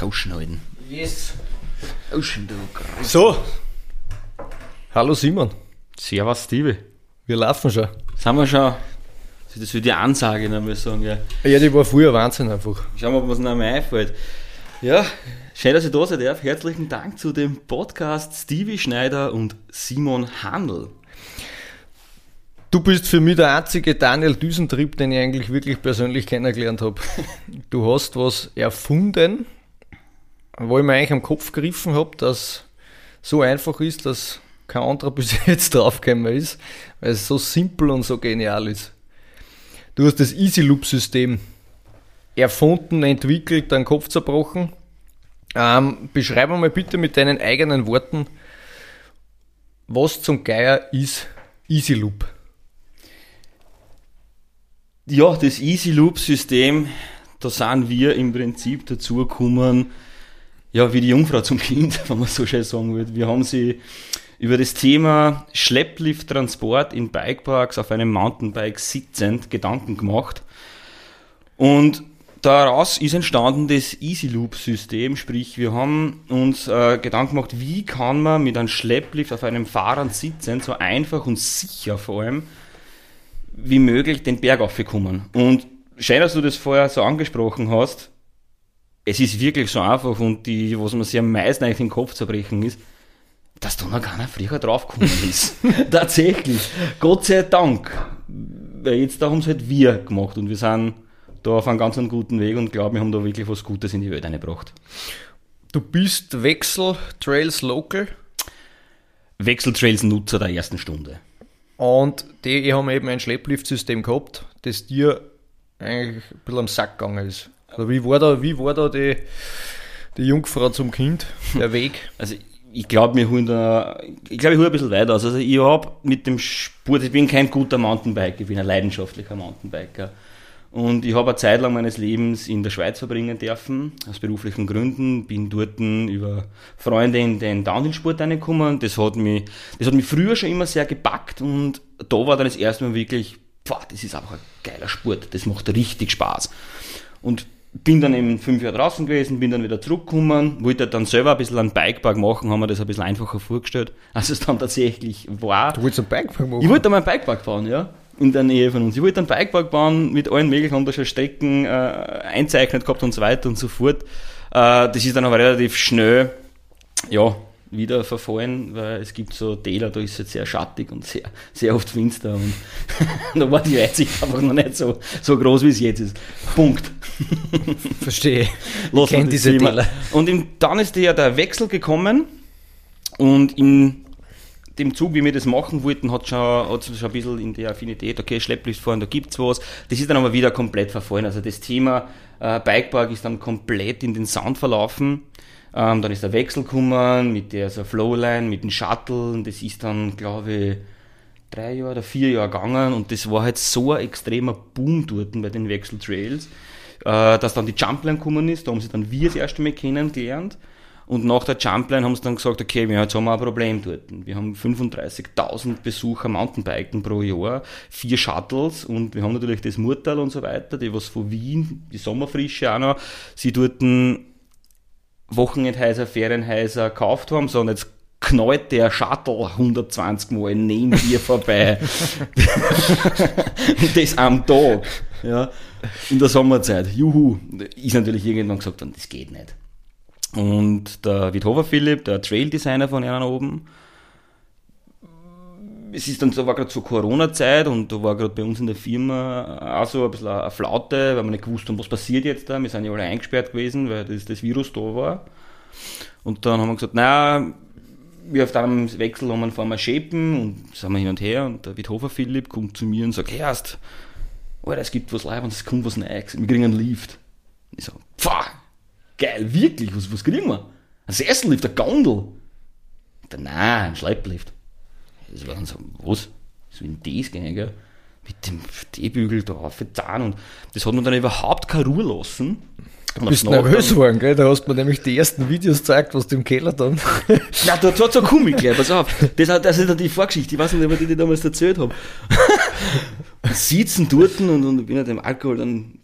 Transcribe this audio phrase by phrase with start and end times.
[0.00, 0.60] Ausschneiden.
[0.88, 1.34] Yes.
[2.12, 2.56] Ausschneiden.
[3.02, 3.36] So.
[4.94, 5.50] Hallo Simon.
[5.98, 6.76] Servus, Stevie.
[7.26, 7.88] Wir laufen schon.
[8.16, 8.74] Sind wir schon.
[9.56, 11.02] Das wird die Ansage, dann muss ich sagen.
[11.02, 11.18] Ja.
[11.44, 12.84] Ja, die war früher Wahnsinn einfach.
[12.96, 14.14] Schauen wir, ob uns noch mehr einfällt.
[14.82, 15.06] Ja,
[15.54, 16.42] schön, dass ich da sein darf.
[16.42, 20.88] Herzlichen Dank zu dem Podcast Stevie Schneider und Simon Handel.
[22.72, 27.00] Du bist für mich der einzige Daniel Düsentrieb, den ich eigentlich wirklich persönlich kennengelernt habe.
[27.70, 29.46] Du hast was erfunden,
[30.58, 32.64] wo ich mir eigentlich am Kopf gegriffen habe, dass
[33.22, 36.58] so einfach ist, dass kein anderer bis jetzt draufgekommen ist,
[37.00, 38.92] weil es so simpel und so genial ist.
[39.94, 41.38] Du hast das Easy Loop System
[42.36, 44.72] erfunden, entwickelt, deinen Kopf zerbrochen.
[45.54, 48.26] Ähm, beschreib mal bitte mit deinen eigenen Worten,
[49.86, 51.28] was zum Geier ist
[51.68, 52.26] Easy Loop.
[55.06, 56.88] Ja, das Easy Loop System,
[57.38, 59.92] da sind wir im Prinzip dazu gekommen,
[60.74, 63.14] ja, wie die Jungfrau zum Kind, wenn man so schön sagen würde.
[63.14, 63.80] Wir haben sie
[64.40, 70.42] über das Thema Schlepplift-Transport in Bikeparks auf einem Mountainbike sitzend Gedanken gemacht.
[71.56, 72.02] Und
[72.42, 77.86] daraus ist entstanden das Easy Loop System, sprich wir haben uns äh, Gedanken gemacht, wie
[77.86, 82.42] kann man mit einem Schlepplift auf einem Fahrrad sitzend so einfach und sicher vor allem
[83.56, 85.26] wie möglich den Berg aufkommen.
[85.32, 88.10] Und schön, dass du das vorher so angesprochen hast.
[89.04, 92.14] Es ist wirklich so einfach und die, was man sich am meisten eigentlich den Kopf
[92.14, 92.78] zerbrechen ist,
[93.60, 95.56] dass da noch keiner früher draufgekommen ist.
[95.90, 96.60] Tatsächlich.
[97.00, 97.90] Gott sei Dank.
[98.26, 100.94] Weil jetzt da haben es halt wir gemacht und wir sind
[101.42, 104.00] da auf einem ganz guten Weg und glaube, wir haben da wirklich was Gutes in
[104.00, 104.72] die Welt eingebracht.
[105.72, 108.08] Du bist Wechsel Trails Local.
[109.38, 111.20] Wechseltrails-Nutzer der ersten Stunde.
[111.76, 115.20] Und die haben eben ein Schleppliftsystem gehabt, das dir
[115.78, 117.50] eigentlich ein bisschen am Sack gegangen ist.
[117.76, 119.16] Also wie war da, wie war da die,
[120.16, 121.92] die Jungfrau zum Kind, der Weg?
[122.18, 122.34] Also
[122.72, 125.24] ich glaube, wir holen da, ich glaube, ich hole ein bisschen weiter aus.
[125.24, 129.36] Also ich habe mit dem Sport, ich bin kein guter Mountainbiker, ich bin ein leidenschaftlicher
[129.36, 130.10] Mountainbiker.
[130.74, 134.66] Und ich habe eine Zeit lang meines Lebens in der Schweiz verbringen dürfen, aus beruflichen
[134.66, 135.24] Gründen.
[135.24, 136.46] Bin dort über
[136.76, 138.80] Freunde in den Downhill-Sport reingekommen.
[138.80, 139.44] Das hat, mich,
[139.78, 142.94] das hat mich früher schon immer sehr gepackt und da war dann das erste Mal
[142.94, 145.28] wirklich, boah, das ist einfach ein geiler Sport.
[145.30, 146.50] Das macht richtig Spaß.
[147.22, 151.32] Und bin dann eben fünf Jahre draußen gewesen, bin dann wieder zurückgekommen, wollte dann selber
[151.32, 154.58] ein bisschen einen Bikepark machen, haben wir das ein bisschen einfacher vorgestellt, als es dann
[154.58, 155.72] tatsächlich war.
[155.72, 156.62] Du wolltest einen Bikepark machen?
[156.62, 158.96] Ich wollte mal einen Bikepark bauen, ja in der Nähe von uns.
[158.96, 163.20] Ich wollte einen Bikepark bauen mit allen möglichen unterschiedlichen Strecken äh, einzeichnet gehabt und so
[163.20, 164.02] weiter und so fort.
[164.52, 166.30] Äh, das ist dann aber relativ schnell,
[167.10, 167.34] ja,
[167.70, 171.22] wieder verfallen, weil es gibt so Täler, da ist es jetzt sehr schattig und sehr,
[171.52, 172.52] sehr oft finster und
[173.34, 176.16] da war die Weitsicht einfach noch nicht so, so groß, wie es jetzt ist.
[176.54, 176.90] Punkt.
[178.00, 178.48] Verstehe.
[178.92, 179.86] Lass ich diese Täler.
[180.12, 182.26] Und im, dann ist ja der Wechsel gekommen
[183.18, 184.04] und im
[184.78, 187.70] dem Zug, wie wir das machen wollten, hat schon, hat schon ein bisschen in der
[187.70, 189.60] Affinität, okay, Schlepplift fahren, da gibt's was.
[189.88, 191.24] Das ist dann aber wieder komplett verfallen.
[191.24, 192.08] Also das Thema
[192.40, 195.22] äh, Bikepark ist dann komplett in den Sound verlaufen.
[195.76, 199.32] Ähm, dann ist der Wechsel gekommen mit der so Flowline, mit dem Shuttle.
[199.32, 200.76] Und das ist dann, glaube ich,
[201.50, 202.92] drei Jahre oder vier Jahre gegangen.
[202.92, 206.48] Und das war halt so ein extremer Boom dort bei den Wechseltrails,
[207.04, 209.72] äh, dass dann die Jumpline gekommen ist, da haben sie dann wir das erste Mal
[209.72, 210.58] kennengelernt.
[211.06, 213.82] Und nach der Jumpline haben sie dann gesagt, okay, wir, jetzt haben wir ein Problem
[213.82, 214.02] dort.
[214.08, 218.86] Wir haben 35.000 Besucher Mountainbiken pro Jahr, vier Shuttles.
[218.86, 222.72] Und wir haben natürlich das Murtal und so weiter, die was von Wien, die Sommerfrische
[222.72, 222.96] auch noch,
[223.34, 223.82] sie dort
[225.36, 227.88] Wochenendhäuser, Ferienhäuser gekauft haben, sondern jetzt
[228.20, 231.78] knallt der Shuttle 120 Mal neben dir vorbei.
[233.94, 234.86] das am Tag.
[235.22, 235.50] Ja,
[236.10, 236.88] in der Sommerzeit.
[236.94, 237.38] Juhu.
[237.76, 239.54] Ist natürlich irgendwann gesagt worden, das geht nicht.
[240.34, 243.66] Und der Withover Philipp, der Trail-Designer von ihnen oben,
[245.94, 248.66] es ist dann so, war gerade zur Corona-Zeit und da war gerade bei uns in
[248.66, 252.24] der Firma auch so ein bisschen eine Flaute, weil wir nicht gewusst haben, was passiert
[252.24, 252.60] jetzt da.
[252.60, 255.24] Wir sind ja alle eingesperrt gewesen, weil das, das Virus da war.
[256.24, 257.52] Und dann haben wir gesagt, naja,
[258.26, 261.44] wir auf einem Wechsel haben wir fahren wir shapen und sind wir hin und her
[261.44, 263.78] und der Withofer Philipp kommt zu mir und sagt, hey, erst,
[264.64, 267.18] es gibt was live und es kommt was Neues, wir kriegen einen Lift.
[267.70, 268.46] Und ich so, pfah,
[269.18, 270.66] geil, wirklich, was, was kriegen wir?
[271.06, 272.24] Ein Sessellift, ein Gondel.
[273.36, 274.53] Nein, ein Schlepplift.
[275.34, 276.28] Das war dann so, was?
[276.70, 277.72] So in das gehen, gell?
[278.26, 280.36] Mit dem Stehbügel da aufgetan und
[280.72, 282.58] das hat man dann überhaupt keine Ruhe lassen.
[283.16, 284.34] Du bist nervös geworden, gell?
[284.34, 286.98] Da hast du mir nämlich die ersten Videos gezeigt, was du im Keller dann.
[287.64, 289.14] ja, da hat so Kummel gleich, pass auf.
[289.36, 291.94] Das, das ist dann die Vorgeschichte, ich weiß nicht, ob ich die damals erzählt habe.
[293.52, 295.98] Sitzen dort und, und bin halt dem Alkohol dann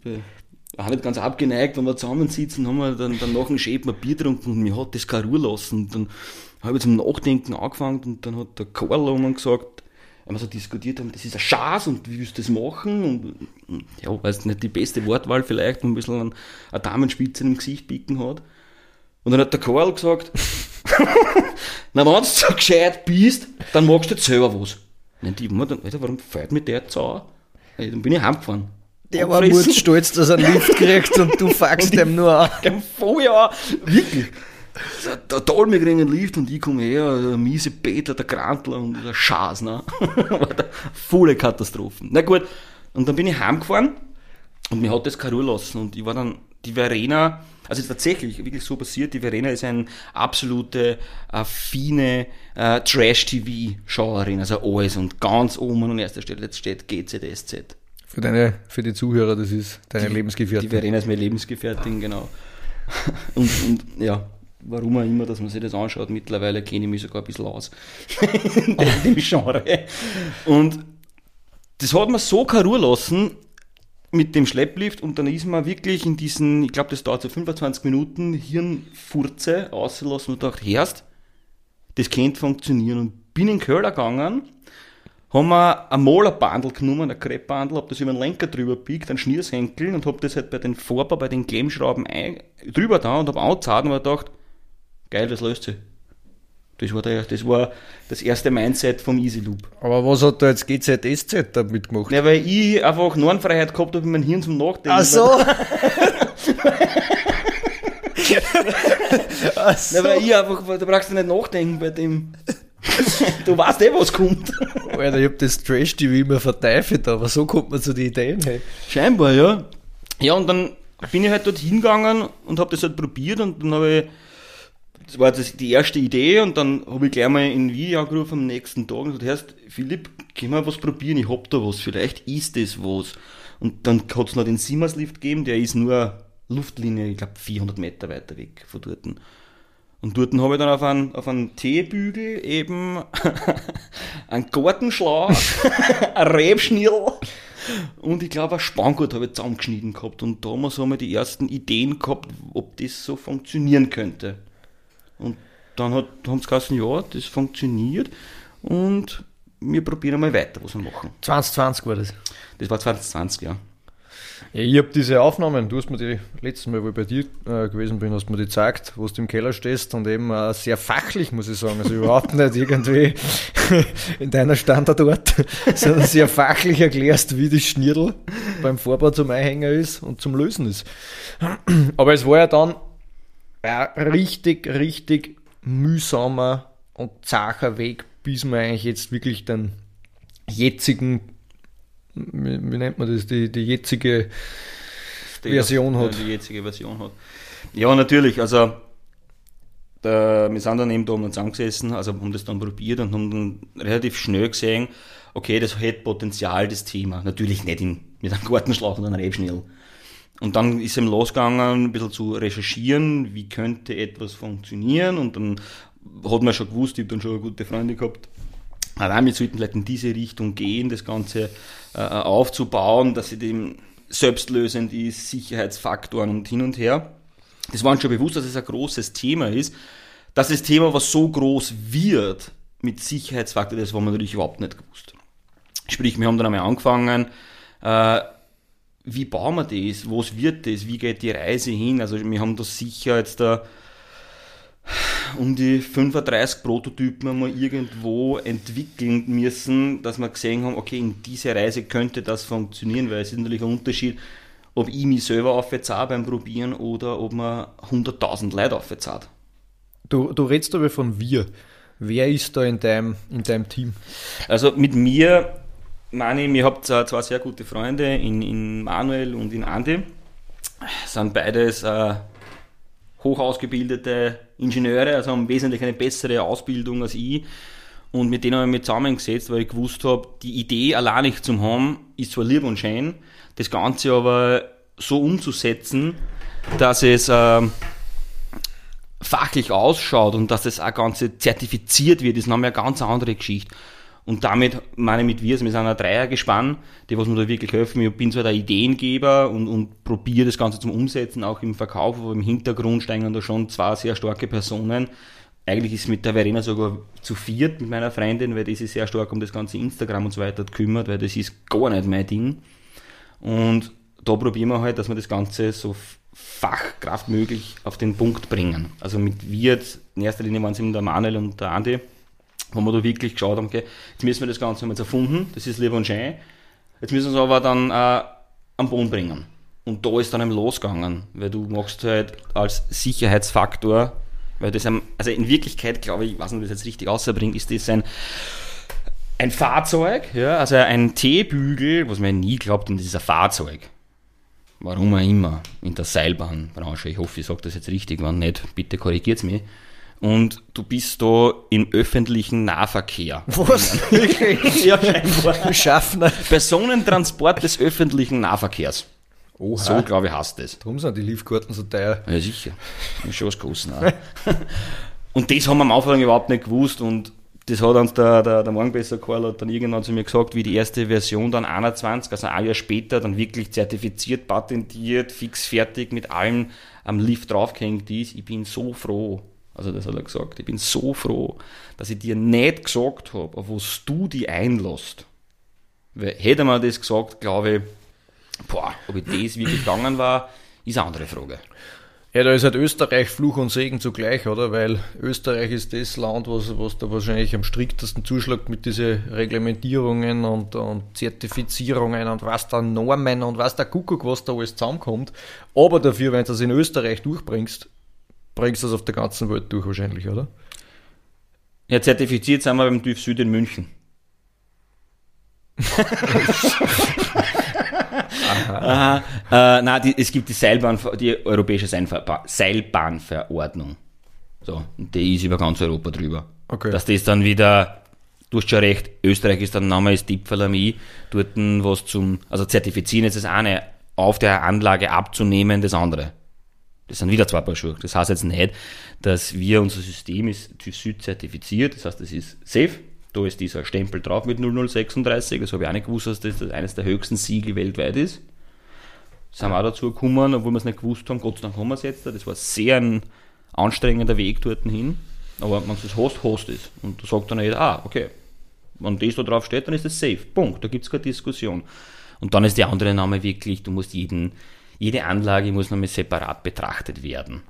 [0.77, 3.99] auch nicht ganz abgeneigt, wenn wir zusammensitzen, haben wir dann, dann nach dem Schäden ein
[3.99, 5.79] Bier getrunken und mir hat das keine Ruhe lassen.
[5.79, 6.09] Und dann
[6.61, 9.83] habe ich zum Nachdenken angefangen und dann hat der Karl um gesagt,
[10.25, 13.03] wenn wir so diskutiert haben, das ist ein Schatz und wie willst du das machen?
[13.03, 16.33] Und, und ja, weiß nicht, die beste Wortwahl vielleicht, ein bisschen
[16.71, 18.41] eine Damenspitze im Gesicht bicken hat.
[19.23, 20.31] Und dann hat der Karl gesagt,
[21.93, 24.77] na, wenn du so gescheit bist, dann magst du jetzt selber was.
[25.21, 27.21] Und ich immer dann, Alter, warum fällt mir der jetzt an?
[27.77, 28.67] Dann bin ich heimgefahren.
[29.11, 32.81] Der war gut stolz, dass er einen Lift kriegt und du fuckst ihm nur an.
[32.97, 33.51] Voll ja,
[33.83, 34.27] wirklich.
[35.29, 39.61] Der einen Lift und ich komme her, der miese Peter, der Grantler und der Schaß,
[39.61, 39.83] ne?
[40.93, 42.09] Volle Katastrophen.
[42.11, 42.43] Na gut,
[42.93, 43.97] und dann bin ich heimgefahren
[44.69, 48.37] und mir hat das keine Ruhe lassen und ich war dann, die Verena, also tatsächlich
[48.37, 55.57] wirklich so passiert, die Verena ist eine absolute, affine äh, Trash-TV-Schauerin, also alles und ganz
[55.57, 57.75] oben an erster Stelle jetzt steht GZSZ.
[58.05, 60.69] Für, deine, für die Zuhörer, das ist deine die, Lebensgefährtin.
[60.69, 62.29] Die Verena ist meine Lebensgefährtin, genau.
[63.35, 64.29] Und, und ja,
[64.63, 67.45] warum auch immer, dass man sich das anschaut, mittlerweile kenne ich mich sogar ein bisschen
[67.45, 67.71] aus.
[68.65, 69.63] in dem Genre.
[70.45, 70.79] Und
[71.77, 73.31] das hat mir so keine Ruhe lassen
[74.11, 77.29] mit dem Schlepplift und dann ist man wirklich in diesen, ich glaube, das dauert so
[77.29, 81.05] 25 Minuten, Hirnfurze ausgelassen und dachte, Herst,
[81.95, 82.99] das könnte funktionieren.
[82.99, 84.43] Und bin in Köln gegangen
[85.33, 89.17] haben wir ein Malerbandel genommen, ein Kreppbandel, hab das über den Lenker drüber biegt, ein
[89.17, 93.29] Schniersenkel und hab das halt bei den Vorbau, bei den Klemmschrauben ein, drüber da und
[93.29, 94.31] hab angezahlt und hab gedacht,
[95.11, 95.75] geil, das löst sich.
[96.79, 97.71] Das war, der, das war
[98.09, 99.59] das erste Mindset vom Easy Loop.
[99.81, 102.11] Aber was hat da jetzt GZSZ damit gemacht?
[102.11, 104.89] Ja, weil ich einfach Normfreiheit gehabt habe in meinem Hirn zum Nachdenken.
[104.89, 105.39] Ach so.
[109.55, 109.97] Ach so.
[109.97, 112.33] Ja, weil ich einfach, da brauchst du nicht nachdenken bei dem.
[113.45, 114.51] du weißt eh, was kommt.
[114.97, 118.41] Alter, ich hab das Trash-TV immer verteifelt, aber so kommt man zu den Ideen.
[118.43, 118.59] Hey.
[118.87, 119.65] Scheinbar, ja.
[120.19, 120.71] Ja, und dann
[121.11, 124.05] bin ich halt dort hingegangen und hab das halt probiert und dann habe ich,
[125.11, 128.39] das war das die erste Idee und dann habe ich gleich mal in Video angerufen
[128.39, 132.21] am nächsten Tag und gesagt, Philipp, können wir was probieren, ich hab da was, vielleicht
[132.27, 133.13] ist das was.
[133.59, 137.77] Und dann hat es noch den Siemens-Lift gegeben, der ist nur Luftlinie, ich glaube 400
[137.77, 139.05] Meter weiter weg von dort.
[139.99, 143.03] Und dort habe ich dann auf einen, auf einen Teebügel eben
[144.29, 145.35] einen Gartenschlag,
[146.15, 147.19] ein Rebschnirl
[147.97, 150.23] und ich glaube, ein Spanngurt habe ich zusammengeschnitten gehabt.
[150.23, 154.37] Und damals haben wir die ersten Ideen gehabt, ob das so funktionieren könnte.
[155.21, 155.37] Und
[155.75, 158.09] dann hat, haben sie gesagt, ja, das funktioniert
[158.61, 159.23] und
[159.59, 161.11] wir probieren mal weiter, was wir machen.
[161.21, 162.13] 2020 war das?
[162.57, 163.55] Das war 2020, ja.
[164.53, 167.21] Ja, ich habe diese Aufnahmen, du hast mir die letztes Mal, wo ich bei dir
[167.45, 170.53] äh, gewesen bin, hast mir die gezeigt, wo du im Keller stehst und eben äh,
[170.53, 171.79] sehr fachlich, muss ich sagen.
[171.79, 173.13] Also überhaupt nicht irgendwie
[174.19, 175.35] in deiner Standardort,
[175.75, 178.13] sondern sehr fachlich erklärst, wie das Schnirl
[178.61, 180.85] beim Vorbau zum Einhänger ist und zum Lösen ist.
[181.95, 182.75] Aber es war ja dann
[183.61, 189.73] ein richtig, richtig mühsamer und zacher Weg, bis man eigentlich jetzt wirklich den
[190.49, 191.21] jetzigen
[192.15, 194.29] wie, wie nennt man das, die, die jetzige
[195.37, 196.17] State Version hat.
[196.17, 197.11] Die jetzige Version hat.
[197.73, 198.73] Ja, natürlich, also
[200.01, 203.31] da, wir sind dann eben da um zusammengesessen, also haben das dann probiert und haben
[203.31, 204.87] dann relativ schnell gesehen,
[205.33, 207.21] okay, das hat Potenzial, das Thema.
[207.23, 209.63] Natürlich nicht in, mit einem Gartenschlauch und einem Rebschnell.
[210.41, 215.19] Und dann ist es losgegangen, ein bisschen zu recherchieren, wie könnte etwas funktionieren.
[215.19, 215.61] Und dann
[216.27, 218.27] hat man schon gewusst, ich habe dann schon gute Freunde gehabt,
[218.95, 221.51] allein wir sollten vielleicht in diese Richtung gehen, das Ganze
[221.93, 223.75] äh, aufzubauen, dass sie dem
[224.09, 227.13] selbstlösend ist, Sicherheitsfaktoren und hin und her.
[227.71, 229.73] Das war uns schon bewusst, dass es ein großes Thema ist.
[230.33, 232.51] Dass das Thema, was so groß wird
[232.81, 235.13] mit Sicherheitsfaktoren, das war man natürlich überhaupt nicht gewusst.
[235.87, 237.27] Sprich, wir haben dann einmal angefangen,
[237.81, 238.21] äh,
[239.03, 242.55] wie bauen wir das, was wird das, wie geht die Reise hin, also wir haben
[242.55, 243.63] das sicher jetzt da
[245.37, 251.55] um die 35 Prototypen einmal irgendwo entwickeln müssen, dass wir gesehen haben, okay, in dieser
[251.55, 254.17] Reise könnte das funktionieren, weil es ist natürlich ein Unterschied,
[254.73, 259.29] ob ich mich selber aufzahle beim Probieren oder ob man 100.000 Leute aufzahlt.
[260.09, 261.45] Du, du redest aber von wir.
[261.99, 263.93] Wer ist da in deinem, in deinem Team?
[264.47, 265.60] Also mit mir,
[266.11, 270.03] ich, ihr habt zwei sehr gute Freunde, in, in Manuel und in Andi.
[271.05, 272.15] Sind beides äh,
[273.23, 277.45] hoch ausgebildete Ingenieure, also haben wesentlich eine bessere Ausbildung als ich.
[278.11, 281.45] Und mit denen habe ich mich zusammengesetzt, weil ich gewusst habe, die Idee allein nicht
[281.45, 283.15] zu haben, ist zwar lieb und schön,
[283.55, 284.63] das Ganze aber
[284.97, 286.15] so umzusetzen,
[286.77, 287.61] dass es äh,
[289.21, 293.73] fachlich ausschaut und dass das auch Ganze zertifiziert wird, ist nochmal eine ganz andere Geschichte.
[294.25, 296.77] Und damit meine ich mit wir, wir sind ein Dreiergespann,
[297.09, 298.01] die was mir da wirklich helfen.
[298.01, 302.19] Ich bin zwar der Ideengeber und, und probiere das Ganze zum Umsetzen, auch im Verkauf,
[302.19, 305.09] aber im Hintergrund steigen da schon zwei sehr starke Personen.
[305.65, 309.07] Eigentlich ist mit der Verena sogar zu viert mit meiner Freundin, weil die sich sehr
[309.07, 312.25] stark um das ganze Instagram und so weiter kümmert, weil das ist gar nicht mein
[312.25, 312.57] Ding.
[313.39, 313.91] Und
[314.23, 315.95] da probieren wir halt, dass wir das Ganze so
[316.33, 318.91] fachkraftmöglich auf den Punkt bringen.
[318.99, 319.79] Also mit wir
[320.15, 321.99] in erster Linie waren es eben der Manuel und der Andi,
[322.73, 325.67] wo wir da wirklich geschaut haben, okay, jetzt müssen wir das Ganze jetzt erfunden, das
[325.67, 326.35] ist lieb und schön.
[327.01, 328.23] Jetzt müssen wir es aber dann äh,
[328.77, 329.45] am Boden bringen.
[329.83, 334.13] Und da ist dann eben losgegangen, weil du machst halt als Sicherheitsfaktor,
[334.59, 337.07] weil das, ein, also in Wirklichkeit, glaube ich, ich weiß nicht, ob das jetzt richtig
[337.07, 338.03] außerbringt, ist das ein,
[339.39, 343.79] ein Fahrzeug, ja, also ein T-Bügel, was man nie glaubt, und das ist ein Fahrzeug.
[344.79, 347.09] Warum auch immer, in der Seilbahnbranche.
[347.09, 349.61] Ich hoffe, ich sage das jetzt richtig, wenn nicht, bitte korrigiert mich
[350.21, 353.43] und du bist da im öffentlichen Nahverkehr.
[353.47, 353.99] Was?
[354.85, 355.73] Ja, scheinbar.
[355.73, 356.29] Schaffner.
[356.29, 359.05] Personentransport des öffentlichen Nahverkehrs.
[359.57, 359.77] Oha.
[359.77, 360.79] So, glaube ich, heißt das.
[360.79, 362.23] Darum sind die Liftkarten so teuer.
[362.27, 362.71] Ja, sicher.
[363.27, 364.53] Ist schon was auch.
[365.33, 367.31] und das haben wir am Anfang überhaupt nicht gewusst und
[367.67, 370.63] das hat uns der, der, der Morgenbesser Karl hat dann irgendwann zu mir gesagt, wie
[370.63, 376.11] die erste Version dann 21, also ein Jahr später, dann wirklich zertifiziert, patentiert, fix fertig
[376.11, 376.67] mit allem
[377.03, 378.35] am Lift draufgehängt ist.
[378.35, 379.41] Ich bin so froh,
[379.73, 380.59] also das hat er gesagt.
[380.59, 381.57] Ich bin so froh,
[381.97, 385.25] dass ich dir nicht gesagt habe, auf was du die einlässt.
[386.13, 390.49] Weil hätte man das gesagt, glaube ich, boah, ob ich das wirklich gegangen war,
[390.85, 391.59] ist eine andere Frage.
[392.33, 394.71] Ja, da ist halt Österreich Fluch und Segen zugleich, oder?
[394.71, 400.45] Weil Österreich ist das Land, was, was da wahrscheinlich am striktesten zuschlägt mit diesen Reglementierungen
[400.45, 405.33] und, und Zertifizierungen und was da Normen und was der Kuckuck, was da alles zusammenkommt.
[405.75, 407.89] Aber dafür, wenn du das in Österreich durchbringst,
[408.55, 410.47] bringst du das auf der ganzen Welt durch wahrscheinlich, oder?
[411.87, 413.87] Ja, zertifiziert sind wir beim TÜV Süd in München.
[418.69, 419.23] Aha.
[419.51, 423.97] Äh, nein, die, es gibt die, Seilbahn, die europäische Seilba- Seilbahnverordnung.
[424.61, 426.45] So, und die ist über ganz Europa drüber.
[426.67, 426.91] Okay.
[426.91, 428.03] Dass das dann wieder,
[428.49, 430.95] du hast schon recht, Österreich ist der Name, ist Tippfall am I,
[431.31, 433.83] dort was zum, also zertifizieren ist das eine,
[434.15, 436.33] auf der Anlage abzunehmen, das andere.
[437.11, 437.97] Das sind wieder zwei Paar Schuhe.
[438.01, 438.73] Das heißt jetzt nicht,
[439.21, 442.99] dass wir, unser System ist TÜV Süd zertifiziert, das heißt, es ist safe.
[443.33, 446.61] Da ist dieser Stempel drauf mit 0036, das habe ich auch nicht gewusst, dass das
[446.71, 448.41] eines der höchsten Siegel weltweit ist.
[449.51, 451.89] Sind wir auch dazu gekommen, obwohl wir es nicht gewusst haben, Gott sei Dank haben
[451.89, 452.25] wir es jetzt.
[452.25, 453.21] Das war sehr ein
[453.73, 455.17] anstrengender Weg dort hin.
[455.59, 456.91] Aber wenn du das hast, hast du es.
[457.01, 458.29] Und da sagt dann jeder, ah, okay,
[458.99, 460.37] wenn das da drauf steht, dann ist es safe.
[460.53, 460.81] Punkt.
[460.81, 461.83] Da gibt es keine Diskussion.
[462.39, 464.53] Und dann ist der andere Name wirklich, du musst jeden,
[465.01, 467.63] jede Anlage muss nochmal separat betrachtet werden.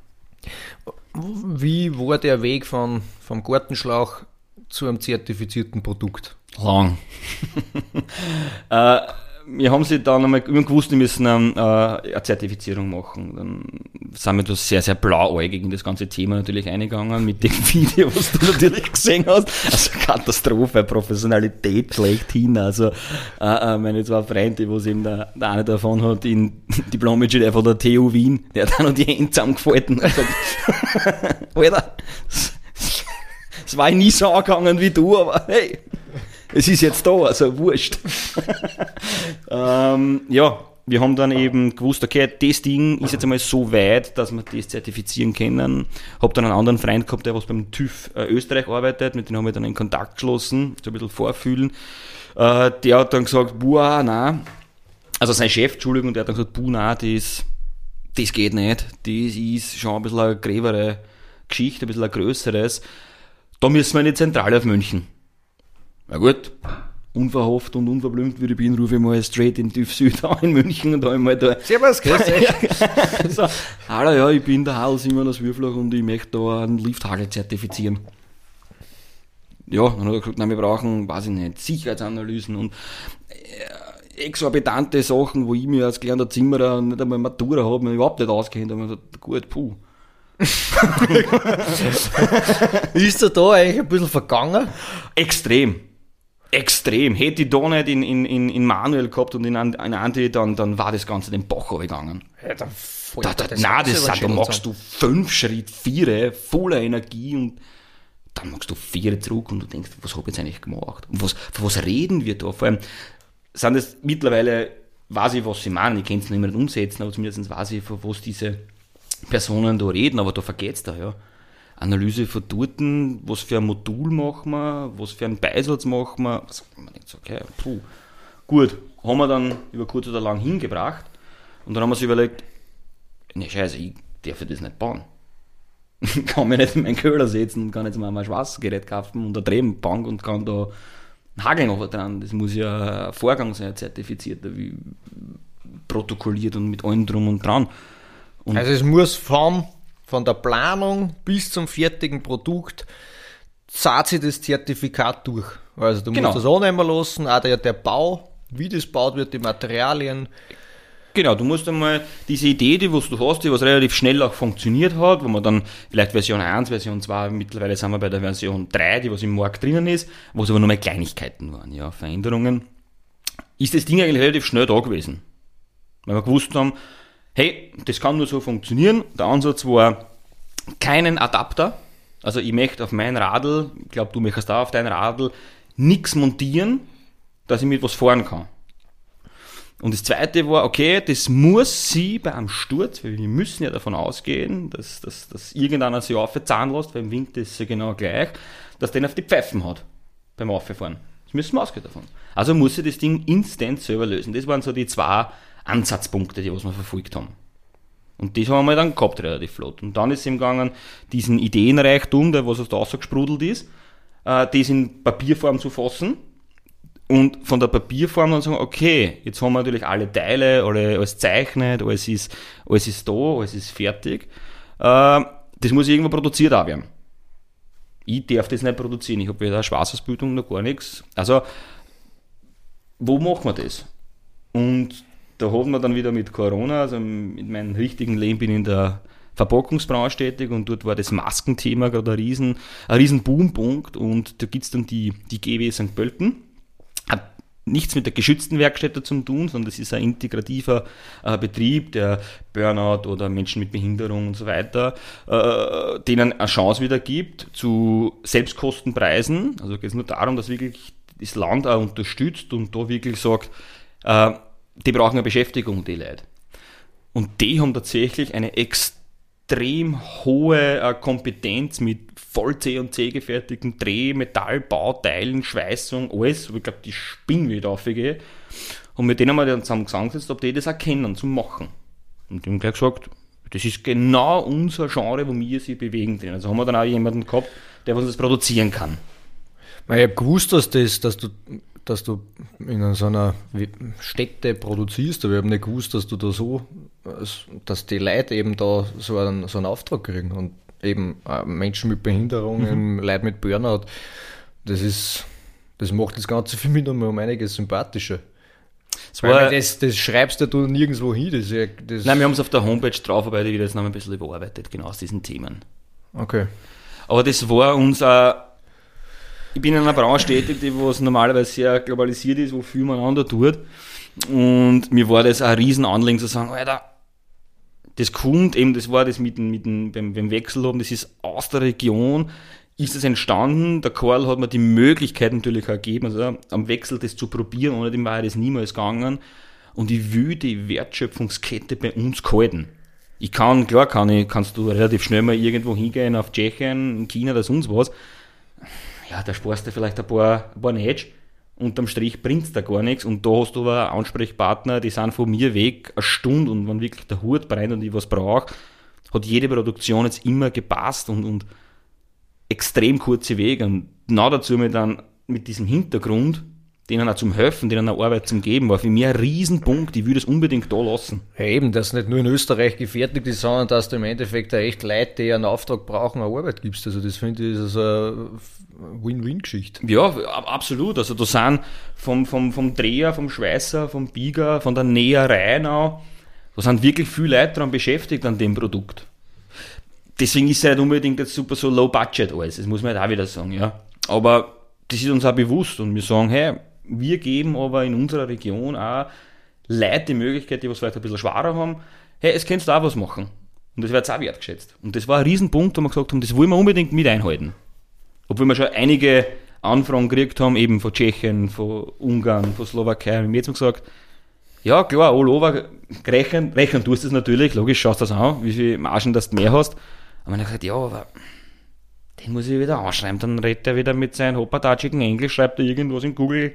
[1.14, 4.24] Wie war der Weg von, vom Gartenschlauch
[4.68, 6.36] zu einem zertifizierten Produkt?
[6.62, 6.98] Lang.
[8.70, 9.00] äh,
[9.54, 13.34] wir haben sie dann einmal, wir haben gewusst, wir müssen ähm, äh, eine Zertifizierung machen.
[13.36, 13.64] Dann
[14.14, 18.14] sind wir da sehr, sehr blauäugig in das ganze Thema natürlich eingegangen mit dem Video,
[18.16, 19.50] was du natürlich gesehen hast.
[19.66, 22.58] Also Katastrophe, Professionalität schlechthin.
[22.58, 22.92] Also
[23.40, 27.64] äh, äh, meine zwei Freunde, was eben der, der eine davon hat, in Diplom-Ingenieur von
[27.64, 30.28] der TU Wien, der hat auch noch die Hände zusammengefalten gesagt,
[31.56, 31.96] Alter,
[33.66, 35.80] es war nie so angegangen wie du, aber hey,
[36.54, 37.98] es ist jetzt da, also wurscht.
[39.50, 44.18] ähm, ja, wir haben dann eben gewusst, okay, das Ding ist jetzt einmal so weit,
[44.18, 45.86] dass wir das zertifizieren können.
[46.22, 49.38] Hab dann einen anderen Freund gehabt, der was beim TÜV äh, Österreich arbeitet, mit dem
[49.38, 51.72] haben wir dann in Kontakt geschlossen, so ein bisschen vorfühlen.
[52.36, 54.42] Äh, der hat dann gesagt, boah, nein,
[55.20, 57.46] also sein Chef, Entschuldigung, der hat dann gesagt, boah, nein, das,
[58.16, 61.00] das geht nicht, das ist schon ein bisschen eine gräbere
[61.48, 62.82] Geschichte, ein bisschen ein größeres.
[63.60, 65.08] Da müssen wir in die Zentrale auf München.
[66.12, 66.52] Na gut,
[67.14, 70.52] unverhofft und unverblümt wie ich bin, rufe ich mal straight in TÜV Süd an in
[70.52, 71.56] München und da einmal da.
[71.62, 72.50] Servus, grüß dich.
[73.34, 73.48] so,
[73.88, 77.30] Hallo, ja, ich bin der Hal Simon aus Würflach und ich möchte da einen Lifthagel
[77.30, 78.00] zertifizieren.
[79.68, 82.74] Ja, dann hat er gesagt, nein, wir brauchen, weiß ich nicht, Sicherheitsanalysen und
[83.30, 88.20] äh, exorbitante Sachen, wo ich mir als gelernter Zimmerer nicht einmal Matura habe, mir überhaupt
[88.20, 88.70] nicht auskennt.
[88.70, 89.76] Habe ich gesagt, gut, puh.
[92.96, 94.68] Ist er da eigentlich ein bisschen vergangen?
[95.16, 95.80] Extrem.
[96.52, 97.16] Extrem.
[97.16, 100.56] Hätte ich da nicht in, in, in, in Manuel gehabt und in, in Andi, dann,
[100.56, 102.24] dann war das Ganze den Bach gegangen.
[102.46, 102.68] Ja, da
[103.22, 107.60] Da, da, nein, das sind, da machst du fünf Schritt, vier, voller Energie und
[108.34, 111.08] dann machst du vier zurück und du denkst, was habe ich jetzt eigentlich gemacht?
[111.10, 112.54] Und was, von was reden wir da?
[112.54, 112.80] Vor allem
[113.54, 114.72] sind es mittlerweile,
[115.10, 117.84] weiß ich, was sie meinen, ich kann es nicht mehr umsetzen, aber zumindest weiß ich,
[117.84, 118.60] von was diese
[119.30, 121.14] Personen da reden, aber da vergeht's da, ja.
[121.82, 126.44] Analyse von Torten, was für ein Modul machen wir, was für einen Beisatz machen wir.
[126.44, 127.80] Also, man denkt so, okay, puh,
[128.48, 131.06] gut, haben wir dann über kurz oder lang hingebracht
[131.66, 132.44] und dann haben wir uns überlegt,
[133.34, 135.04] ne scheiße, ich darf das nicht bauen.
[136.02, 139.26] Ich kann mich nicht in meinen Köhler setzen und kann jetzt mal ein Schwarzgerät kaufen
[139.26, 140.68] und eine Drehbank und kann da
[141.40, 142.22] Hageln noch dran.
[142.22, 144.76] Das muss ja ein Vorgang sein, zertifizierter, wie
[145.88, 147.68] protokolliert und mit allem drum und dran.
[148.44, 149.68] Und also es muss vom,
[150.12, 152.86] von der Planung bis zum fertigen Produkt
[153.68, 155.48] zahlt sich das Zertifikat durch.
[155.78, 156.34] Also du genau.
[156.34, 160.28] musst das annehmen lassen, auch der, der Bau, wie das baut wird, die Materialien.
[161.14, 164.34] Genau, du musst einmal diese Idee, die was du hast, die was relativ schnell auch
[164.34, 168.20] funktioniert hat, wo man dann vielleicht Version 1, Version 2, mittlerweile sind wir bei der
[168.20, 171.72] Version 3, die was im Markt drinnen ist, wo es aber nur mal Kleinigkeiten waren,
[171.74, 172.66] ja, Veränderungen,
[173.58, 175.22] ist das Ding eigentlich relativ schnell da gewesen.
[176.06, 176.74] Weil wir gewusst haben,
[177.34, 179.04] hey, das kann nur so funktionieren.
[179.18, 180.06] Der Ansatz war
[180.80, 181.78] keinen Adapter.
[182.24, 185.32] Also ich möchte auf mein Radl, ich glaube, du möchtest da auf dein Radl,
[185.76, 186.82] nichts montieren,
[187.48, 188.48] dass ich mit was fahren kann.
[189.82, 193.72] Und das zweite war, okay, das muss sie bei einem Sturz, weil wir müssen ja
[193.72, 197.66] davon ausgehen, dass, dass, dass irgendeiner sich aufzahlen lässt, weil im Winter ist es ja
[197.66, 198.30] genau gleich,
[198.78, 199.84] dass der auf die Pfeifen hat
[200.38, 200.98] beim Auffahren.
[201.26, 202.04] Das müssen wir ausgehen davon.
[202.36, 204.34] Also muss sie das Ding instant selber lösen.
[204.34, 205.28] Das waren so die zwei
[205.66, 207.30] Ansatzpunkte, die was wir verfolgt haben.
[208.18, 209.82] Und das haben wir dann gehabt relativ flott.
[209.82, 210.72] Und dann ist es ihm gegangen,
[211.12, 213.68] diesen Ideenreichtum, der was aus der Aussage gesprudelt ist,
[214.26, 216.18] äh, das in Papierform zu fassen
[217.08, 221.18] und von der Papierform dann sagen, okay, jetzt haben wir natürlich alle Teile, alle, alles
[221.18, 224.30] zeichnet, alles ist, alles ist da, alles ist fertig.
[224.80, 225.22] Äh,
[225.60, 226.86] das muss irgendwo produziert auch werden.
[228.06, 231.04] Ich darf das nicht produzieren, ich habe weder Schwarzausbildung noch gar nichts.
[231.16, 231.42] Also,
[233.00, 233.86] wo machen wir das?
[234.54, 235.04] Und
[235.42, 238.64] da haben wir dann wieder mit Corona, also in meinem richtigen Leben bin ich in
[238.64, 239.02] der
[239.36, 242.58] Verpackungsbranche tätig und dort war das Maskenthema gerade ein riesen,
[242.88, 245.96] ein riesen Boompunkt und da gibt es dann die, die GW St.
[245.96, 246.44] Pölten.
[247.10, 247.32] Hat
[247.66, 250.86] nichts mit der geschützten Werkstätte zu tun, sondern das ist ein integrativer
[251.24, 252.22] äh, Betrieb, der
[252.54, 254.96] Burnout oder Menschen mit Behinderung und so weiter,
[255.28, 259.56] äh, denen eine Chance wieder gibt zu Selbstkostenpreisen.
[259.62, 263.50] Also geht es nur darum, dass wirklich das Land auch unterstützt und da wirklich sagt,
[264.04, 264.32] äh,
[264.76, 266.24] die brauchen eine Beschäftigung, die Leute.
[267.14, 273.78] Und die haben tatsächlich eine extrem hohe äh, Kompetenz mit voll C und C gefertigten
[273.78, 276.50] Dreh-, Metallbauteilen, Schweißung, alles.
[276.50, 278.20] Ich glaube, die spinnen wieder aufgehe.
[278.96, 281.70] Und mit denen haben wir dann zusammen zusammengesetzt, ob die das erkennen, zu machen.
[282.30, 283.10] Und die haben gleich gesagt,
[283.50, 286.34] das ist genau unser Genre, wo wir sie bewegen drin.
[286.34, 287.50] Also haben wir dann auch jemanden gehabt,
[287.86, 288.98] der uns das produzieren kann.
[289.88, 291.30] Ich habe gewusst, dass, das, dass du
[291.86, 292.22] dass du
[292.60, 293.34] in so einer
[294.00, 296.62] Stätte produzierst, aber ich habe nicht gewusst, dass du da so,
[297.66, 301.90] dass die Leute eben da so einen, so einen Auftrag kriegen und eben äh, Menschen
[301.90, 303.00] mit Behinderungen, mhm.
[303.00, 303.82] Leute mit Burnout,
[304.66, 305.26] das ist,
[305.78, 308.20] das macht das Ganze für mich nochmal um einiges sympathischer.
[309.12, 311.32] Das, Weil das, das schreibst du nirgendwo hin.
[311.32, 311.50] Das,
[311.86, 314.14] das Nein, wir haben es auf der Homepage drauf, aber ich das noch ein bisschen
[314.14, 315.64] überarbeitet, genau aus diesen Themen.
[316.14, 316.48] Okay.
[317.08, 318.51] Aber das war unser
[319.54, 323.28] ich bin in einer Branche tätig, die was normalerweise sehr globalisiert ist, wo viel miteinander
[323.28, 323.60] tut.
[324.30, 326.82] Und mir war das ein Riesenanliegen zu sagen, Alter,
[327.96, 331.16] das kommt eben, das war das mit, mit dem, beim, beim Wechsel haben, das ist
[331.22, 332.30] aus der Region,
[332.78, 333.82] ist es entstanden.
[333.82, 337.76] Der Karl hat mir die Möglichkeit natürlich auch gegeben, also am Wechsel das zu probieren,
[337.76, 339.20] ohne dem war das niemals gegangen.
[339.74, 342.68] Und ich will die Wertschöpfungskette bei uns gehalten.
[343.20, 347.32] Ich kann, klar kann ich, kannst du relativ schnell mal irgendwo hingehen, auf Tschechien, China
[347.32, 347.92] oder sonst was
[349.12, 351.08] ja, da sparst du vielleicht ein paar, ein paar Netsch.
[351.56, 353.06] Unterm Strich bringt es da gar nichts.
[353.06, 356.82] Und da hast du aber Ansprechpartner, die sind von mir weg eine Stunde und wenn
[356.82, 358.54] wirklich der Hut brennt und ich was brauche,
[359.14, 361.46] hat jede Produktion jetzt immer gepasst und, und
[362.48, 363.66] extrem kurze Wege.
[363.66, 366.44] Und genau dazu mit, dann, mit diesem Hintergrund,
[366.92, 369.96] denen auch zum Helfen, denen eine Arbeit zum Geben, war für mich ein Riesenpunkt.
[369.96, 371.22] Ich würde es unbedingt da lassen.
[371.38, 374.84] Ja, eben, dass nicht nur in Österreich gefertigt ist, sondern dass du im Endeffekt echt
[374.84, 376.86] Leute, die einen Auftrag brauchen, eine Arbeit gibst.
[376.86, 379.82] Also das finde ich ist also eine Win-Win-Geschichte.
[379.88, 380.10] Ja,
[380.46, 380.98] absolut.
[380.98, 381.62] Also da sind
[381.96, 386.02] vom, vom, vom Dreher, vom Schweißer, vom Bieger, von der Näherei noch,
[386.56, 389.06] da sind wirklich viele Leute daran beschäftigt an dem Produkt.
[390.20, 393.06] Deswegen ist es nicht unbedingt jetzt super so low budget alles, das muss man halt
[393.06, 393.80] auch wieder sagen, ja.
[394.08, 394.56] Aber
[394.88, 398.76] das ist uns auch bewusst und wir sagen, hey, wir geben aber in unserer Region
[398.76, 399.08] auch
[399.68, 401.78] Leute die Möglichkeit, die was vielleicht ein bisschen schwerer haben,
[402.20, 403.28] hey, es kannst du auch was machen.
[403.76, 404.76] Und das wird auch wertgeschätzt.
[404.82, 407.54] Und das war ein Riesenpunkt, wo wir gesagt haben, das wollen wir unbedingt mit einhalten.
[408.28, 409.26] Obwohl wir schon einige
[409.62, 413.84] Anfragen gekriegt haben, eben von Tschechien, von Ungarn, von Slowakei, haben wir jetzt gesagt,
[414.64, 415.70] ja klar, all over,
[416.06, 419.38] rechnen, rechnen tust du es natürlich, logisch, schaust das an, wie viel Margen das du
[419.38, 419.76] mehr hast.
[420.26, 421.08] Aber dann gesagt, ja, aber
[422.20, 423.20] den muss ich wieder anschreiben.
[423.20, 426.54] Dann redet er wieder mit seinem hoppatatschigen Englisch, schreibt er irgendwas in Google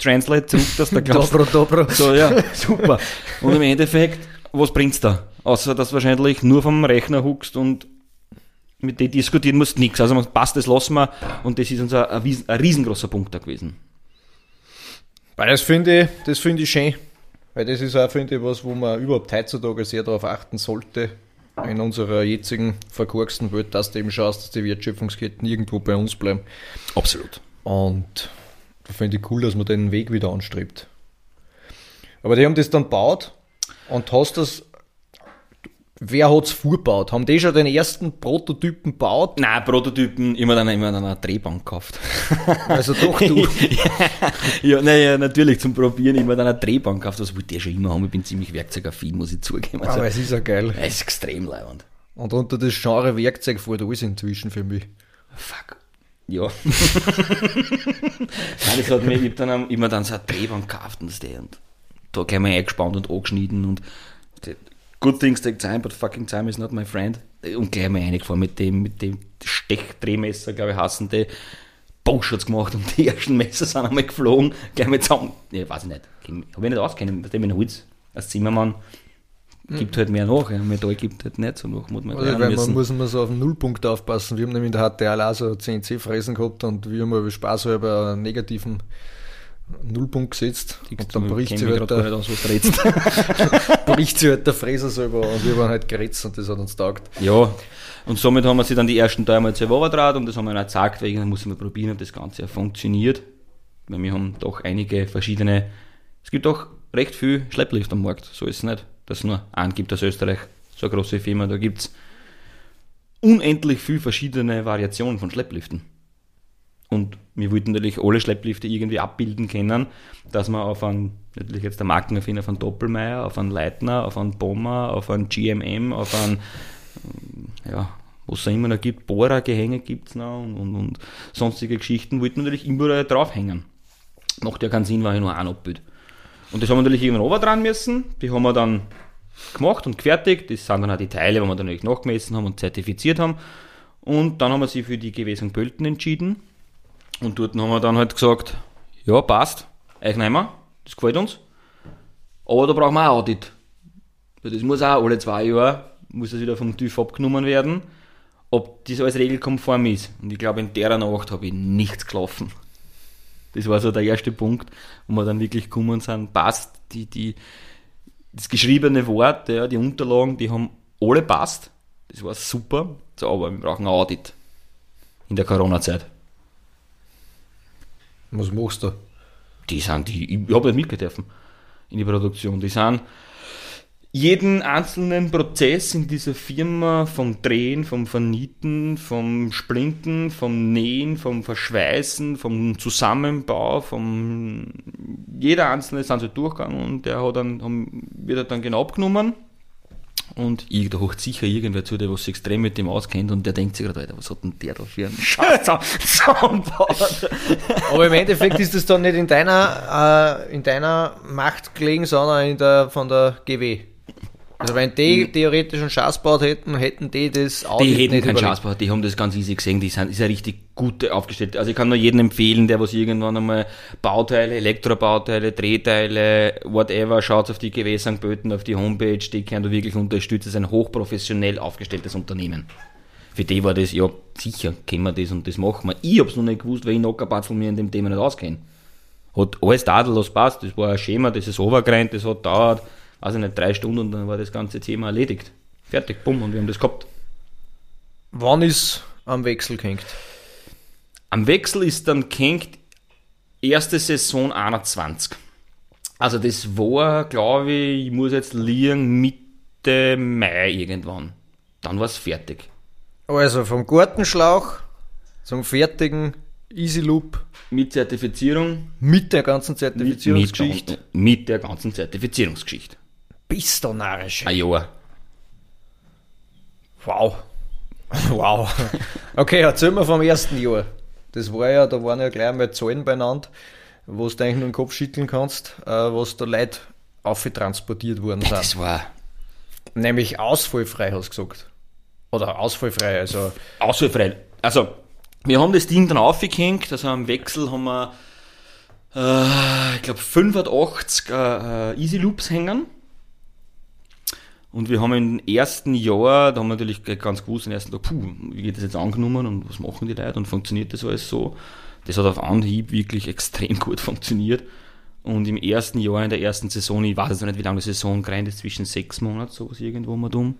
[0.00, 1.32] Translate zurück, dass der glaubt.
[1.32, 1.86] dobro, dobro.
[1.90, 2.98] So, ja, super.
[3.40, 4.18] Und im Endeffekt,
[4.52, 5.26] was bringt's da?
[5.44, 7.86] Außer, dass du wahrscheinlich nur vom Rechner huckst und
[8.80, 10.00] mit denen diskutieren musst, nichts.
[10.00, 11.10] Also, passt, das lassen wir.
[11.44, 13.76] Und das ist unser ein, ein riesengroßer Punkt da gewesen.
[15.36, 16.94] Weil das finde ich, das finde ich schön.
[17.54, 21.10] Weil das ist auch, finde ich, was, wo man überhaupt heutzutage sehr darauf achten sollte,
[21.66, 26.14] in unserer jetzigen verkorksten Welt, dass du eben schaust, dass die Wertschöpfungsketten irgendwo bei uns
[26.14, 26.40] bleiben.
[26.94, 27.40] Absolut.
[27.64, 28.30] Und
[28.92, 30.86] finde ich cool, dass man den Weg wieder anstrebt.
[32.22, 33.32] Aber die haben das dann gebaut
[33.88, 34.64] und hast das.
[36.02, 37.12] Wer hat es vorgebaut?
[37.12, 39.38] Haben die schon den ersten Prototypen gebaut?
[39.38, 41.98] Nein, Prototypen immer dann immer dann eine Drehbank gekauft.
[42.68, 43.46] Also doch du.
[44.62, 47.20] ja, naja, natürlich zum Probieren immer dann eine Drehbank gekauft.
[47.20, 48.06] Das wollte ich schon immer haben.
[48.06, 49.82] Ich bin ziemlich werkzeugaffin, muss ich zugeben.
[49.82, 50.72] Also, Aber es ist ja geil.
[50.78, 51.84] es ist extrem leibend.
[52.14, 54.86] Und unter das Genre Werkzeug fällt alles inzwischen für mich.
[55.36, 55.76] Fuck.
[56.30, 56.42] Ja.
[56.64, 58.28] Nein,
[58.78, 61.58] das hat mir, ich hab dann immer dann so eine Drehbank gekauft und, das, und
[62.12, 63.82] da gleich mal eingespannt und angeschnitten und
[65.00, 67.18] good things take time, but fucking time is not my friend.
[67.42, 71.26] Und gleich mal reingefahren mit dem, mit dem Stechdrehmesser, glaube ich, hassen die.
[72.02, 75.32] Bauschutz gemacht und die ersten Messer sind einmal geflogen, gleich mal zusammen.
[75.50, 76.02] Nee, weiß ich nicht.
[76.56, 77.84] Habe ich nicht auskennen, mit dem in Holz.
[78.14, 78.74] Als Zimmermann
[79.78, 80.50] gibt halt mehr nach.
[80.50, 83.28] Metall gibt halt nicht so nach, muss man Also, weil man muss immer so auf
[83.28, 84.36] den Nullpunkt aufpassen.
[84.36, 88.12] Wir haben nämlich in der HTL auch so CNC-Fräsen gehabt und wir haben aber spaßhalber
[88.12, 88.82] einen negativen
[89.82, 90.80] Nullpunkt gesetzt.
[90.90, 92.26] Und dann bricht mich halt der, aus,
[93.86, 96.76] bricht sich halt der Fräser selber und wir waren halt gerätzt und das hat uns
[96.76, 97.08] taugt.
[97.20, 97.52] Ja,
[98.06, 100.54] und somit haben wir sie dann die ersten drei Mal draht und das haben wir
[100.54, 103.22] dann gezeigt, wegen dann muss man probieren, ob das Ganze funktioniert.
[103.88, 105.66] Weil wir haben doch einige verschiedene,
[106.24, 109.44] es gibt auch recht viel Schlepplift am Markt, so ist es nicht, dass es nur
[109.50, 110.38] einen gibt aus Österreich,
[110.76, 111.94] so eine große Firma, da gibt es
[113.20, 115.82] unendlich viel verschiedene Variationen von Schleppliften.
[116.88, 119.88] Und wir wollten natürlich alle Schlepplifte irgendwie abbilden können,
[120.30, 124.38] dass man auf einen, natürlich jetzt der Markenerfinder von Doppelmeier, auf einen Leitner, auf einen
[124.38, 126.38] Bomber, auf einen GMM, auf einen,
[127.68, 127.90] ja,
[128.28, 130.98] was es immer noch gibt, Bohrergehänge gibt es noch und, und, und
[131.32, 133.64] sonstige Geschichten, wollten natürlich immer draufhängen.
[134.40, 135.82] Macht ja keinen Sinn, wenn ich nur einen abbild.
[136.52, 138.04] Und das haben wir natürlich irgendwann oben dran müssen.
[138.20, 138.82] Die haben wir dann
[139.54, 140.50] gemacht und gefertigt.
[140.50, 143.36] Das sind dann auch die Teile, die wir dann natürlich nachgemessen haben und zertifiziert haben.
[144.00, 145.34] Und dann haben wir sie für die GW.
[145.50, 146.36] Pölten entschieden.
[147.20, 148.56] Und dort haben wir dann halt gesagt,
[149.04, 149.66] ja, passt,
[150.00, 150.52] euch nehmen wir,
[150.84, 151.38] das gefällt uns.
[152.46, 153.52] Aber da brauchen wir auch Audit.
[154.42, 157.82] Das muss auch alle zwei Jahre, muss das wieder vom TÜV abgenommen werden,
[158.50, 160.12] ob das alles regelkonform ist.
[160.22, 162.50] Und ich glaube, in der Nacht habe ich nichts gelaufen.
[163.52, 164.70] Das war so der erste Punkt,
[165.06, 167.34] wo wir dann wirklich gekommen sind, passt, die, die,
[168.32, 171.70] das geschriebene Wort, ja, die Unterlagen, die haben alle passt.
[172.08, 172.96] Das war super.
[173.16, 174.32] So, aber wir brauchen ein Audit.
[175.28, 176.06] In der Corona-Zeit.
[178.30, 178.92] Was machst du?
[179.68, 181.24] Die sind die, ich habe nicht mitgehen dürfen
[181.90, 182.60] in die Produktion.
[182.60, 183.02] Die sind
[184.12, 191.44] jeden einzelnen Prozess in dieser Firma vom Drehen, vom Vernieten, vom Splinten, vom Nähen, vom
[191.44, 194.66] Verschweißen, vom Zusammenbau, vom
[195.38, 199.34] jeder einzelne sind so durchgegangen und der hat dann, haben, wird er dann genau abgenommen.
[200.36, 203.44] Und ich, da hocht sicher irgendwer zu, der was sich extrem mit dem auskennt und
[203.46, 205.68] der denkt sich gerade, Alter, was hat denn der da für einen Scheiß
[206.00, 207.30] zusammengebaut?
[207.92, 212.48] Aber im Endeffekt ist es dann nicht in deiner, äh, in deiner Macht gelegen, sondern
[212.48, 213.89] in der, von der GW.
[214.60, 217.78] Also wenn die theoretisch einen Schatz gebaut hätten, hätten die das Mhm.
[217.78, 218.36] Die hätten keinen.
[218.36, 221.56] Chance gehabt, die haben das ganz easy gesehen, die sind, ist ja richtig gute aufgestellt.
[221.56, 223.66] Also ich kann nur jedem empfehlen, der was irgendwann einmal
[224.02, 228.20] Bauteile, Elektrobauteile, Drehteile, whatever, schaut auf die GW St.
[228.20, 232.66] Pölten, auf die Homepage, die können du wirklich unterstützen, das ist ein hochprofessionell aufgestelltes Unternehmen.
[233.32, 235.96] Für die war das, ja, sicher können wir das und das machen wir.
[236.02, 238.58] Ich hab's noch nicht gewusst, weil ich paar von mir in dem Thema nicht auskenne.
[239.34, 242.82] Hat alles tadellos passt, das war ein Schema, das ist overgerannt, das hat dauert,
[243.22, 245.52] ich nicht, drei Stunden und dann war das ganze Thema erledigt.
[245.84, 247.06] Fertig, bumm, und wir haben das gehabt.
[248.32, 250.04] Wann ist am Wechsel gehängt?
[251.30, 252.78] Am Wechsel ist dann gehängt
[253.60, 255.32] erste Saison 21.
[256.18, 261.32] Also das war, glaube ich, ich muss jetzt liegen, Mitte Mai irgendwann.
[261.82, 262.68] Dann war es fertig.
[263.26, 264.74] Also vom Gartenschlauch
[265.44, 266.34] zum fertigen
[266.72, 268.90] Easy Loop Mit Zertifizierung.
[269.00, 270.92] mit der ganzen Mit, Zertifizierungsgeschichte.
[271.12, 272.96] mit, mit der ganzen Zertifizierungsgeschichte.
[273.50, 274.46] Bis da narrisch.
[274.46, 274.88] Ein Jahr.
[277.04, 277.36] Wow.
[278.30, 278.68] Wow.
[279.36, 280.84] Okay, erzähl mir vom ersten Jahr.
[281.30, 283.48] Das war ja, da waren ja gleich mal Zahlen beieinander,
[284.06, 286.80] wo du eigentlich nur den Kopf schütteln kannst, äh, was da Leute
[287.22, 288.50] aufgetransportiert worden sind.
[288.50, 289.02] Das war
[289.94, 291.70] Nämlich ausfallfrei, hast du gesagt.
[292.32, 294.36] Oder ausfallfrei, also ausfallfrei.
[294.62, 294.88] also
[295.44, 298.12] wir haben das Ding dann aufgehängt, also am Wechsel haben wir,
[299.14, 302.86] äh, ich glaube, 85 äh, Easy Loops hängen.
[304.72, 308.02] Und wir haben im ersten Jahr, da haben wir natürlich ganz gewusst, im ersten Tag,
[308.02, 311.28] puh, wie geht das jetzt angenommen und was machen die Leute und funktioniert das alles
[311.28, 311.56] so?
[312.04, 314.62] Das hat auf Anhieb wirklich extrem gut funktioniert.
[315.22, 317.80] Und im ersten Jahr, in der ersten Saison, ich weiß jetzt noch nicht, wie lange
[317.80, 320.54] die Saison gerannt ist, zwischen sechs Monaten, sowas irgendwo mal dumm,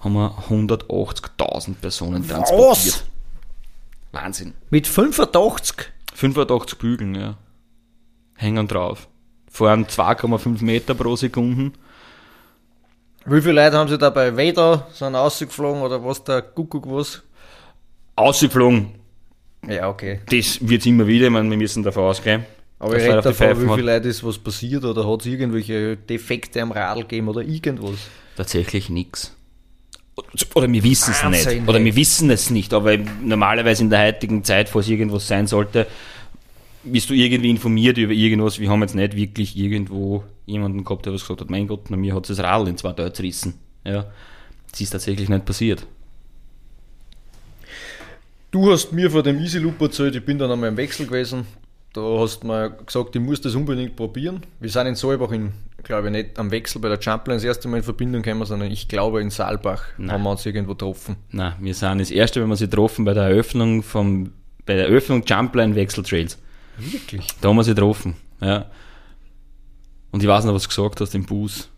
[0.00, 2.94] haben wir 180.000 Personen transportiert.
[2.94, 3.04] Was?
[4.12, 4.54] Wahnsinn.
[4.70, 5.92] Mit 85?
[6.14, 7.36] 85 Bügeln, ja.
[8.34, 9.08] Hängen drauf.
[9.48, 11.72] Fahren 2,5 Meter pro Sekunde.
[13.26, 17.22] Wie viele Leute haben sie da bei Vader, sind rausgeflogen oder was der Kuckuck was?
[18.14, 18.90] Ausgeflogen.
[19.68, 20.20] Ja, okay.
[20.30, 22.44] Das wird immer wieder, ich meine, wir müssen davon ausgehen.
[22.78, 26.62] Aber ich rede davon, wie viele Leute ist was passiert oder hat es irgendwelche Defekte
[26.62, 27.96] am Radl gegeben oder irgendwas?
[28.36, 29.34] Tatsächlich nichts.
[30.54, 31.68] Oder wir wissen es nicht.
[31.68, 32.72] Oder wir wissen es nicht.
[32.72, 35.86] Aber normalerweise in der heutigen Zeit, falls irgendwas sein sollte,
[36.86, 38.58] bist du irgendwie informiert über irgendwas.
[38.58, 41.96] Wir haben jetzt nicht wirklich irgendwo jemanden gehabt, der was gesagt hat, mein Gott, na,
[41.96, 43.54] mir hat das Radl in zwei Teile zerrissen.
[43.84, 44.06] Ja.
[44.70, 45.86] Das ist tatsächlich nicht passiert.
[48.50, 51.46] Du hast mir vor dem Easy Loop erzählt, ich bin dann einmal im Wechsel gewesen.
[51.92, 54.42] Da hast du mir gesagt, ich muss das unbedingt probieren.
[54.60, 57.68] Wir sind in Solbach, in, glaube ich, nicht am Wechsel bei der Champion das erste
[57.68, 61.16] Mal in Verbindung gekommen, sondern ich glaube in Saalbach haben wir uns irgendwo getroffen.
[61.30, 64.32] Na, wir sind das erste, wenn wir sie getroffen bei der Eröffnung vom,
[64.66, 66.38] bei der Eröffnung Jumpline Wechseltrails.
[66.78, 67.26] Wirklich?
[67.40, 68.16] Da haben wir sie getroffen.
[68.40, 68.66] Ja.
[70.10, 71.68] Und ich weiß noch, was du gesagt hast im Bus.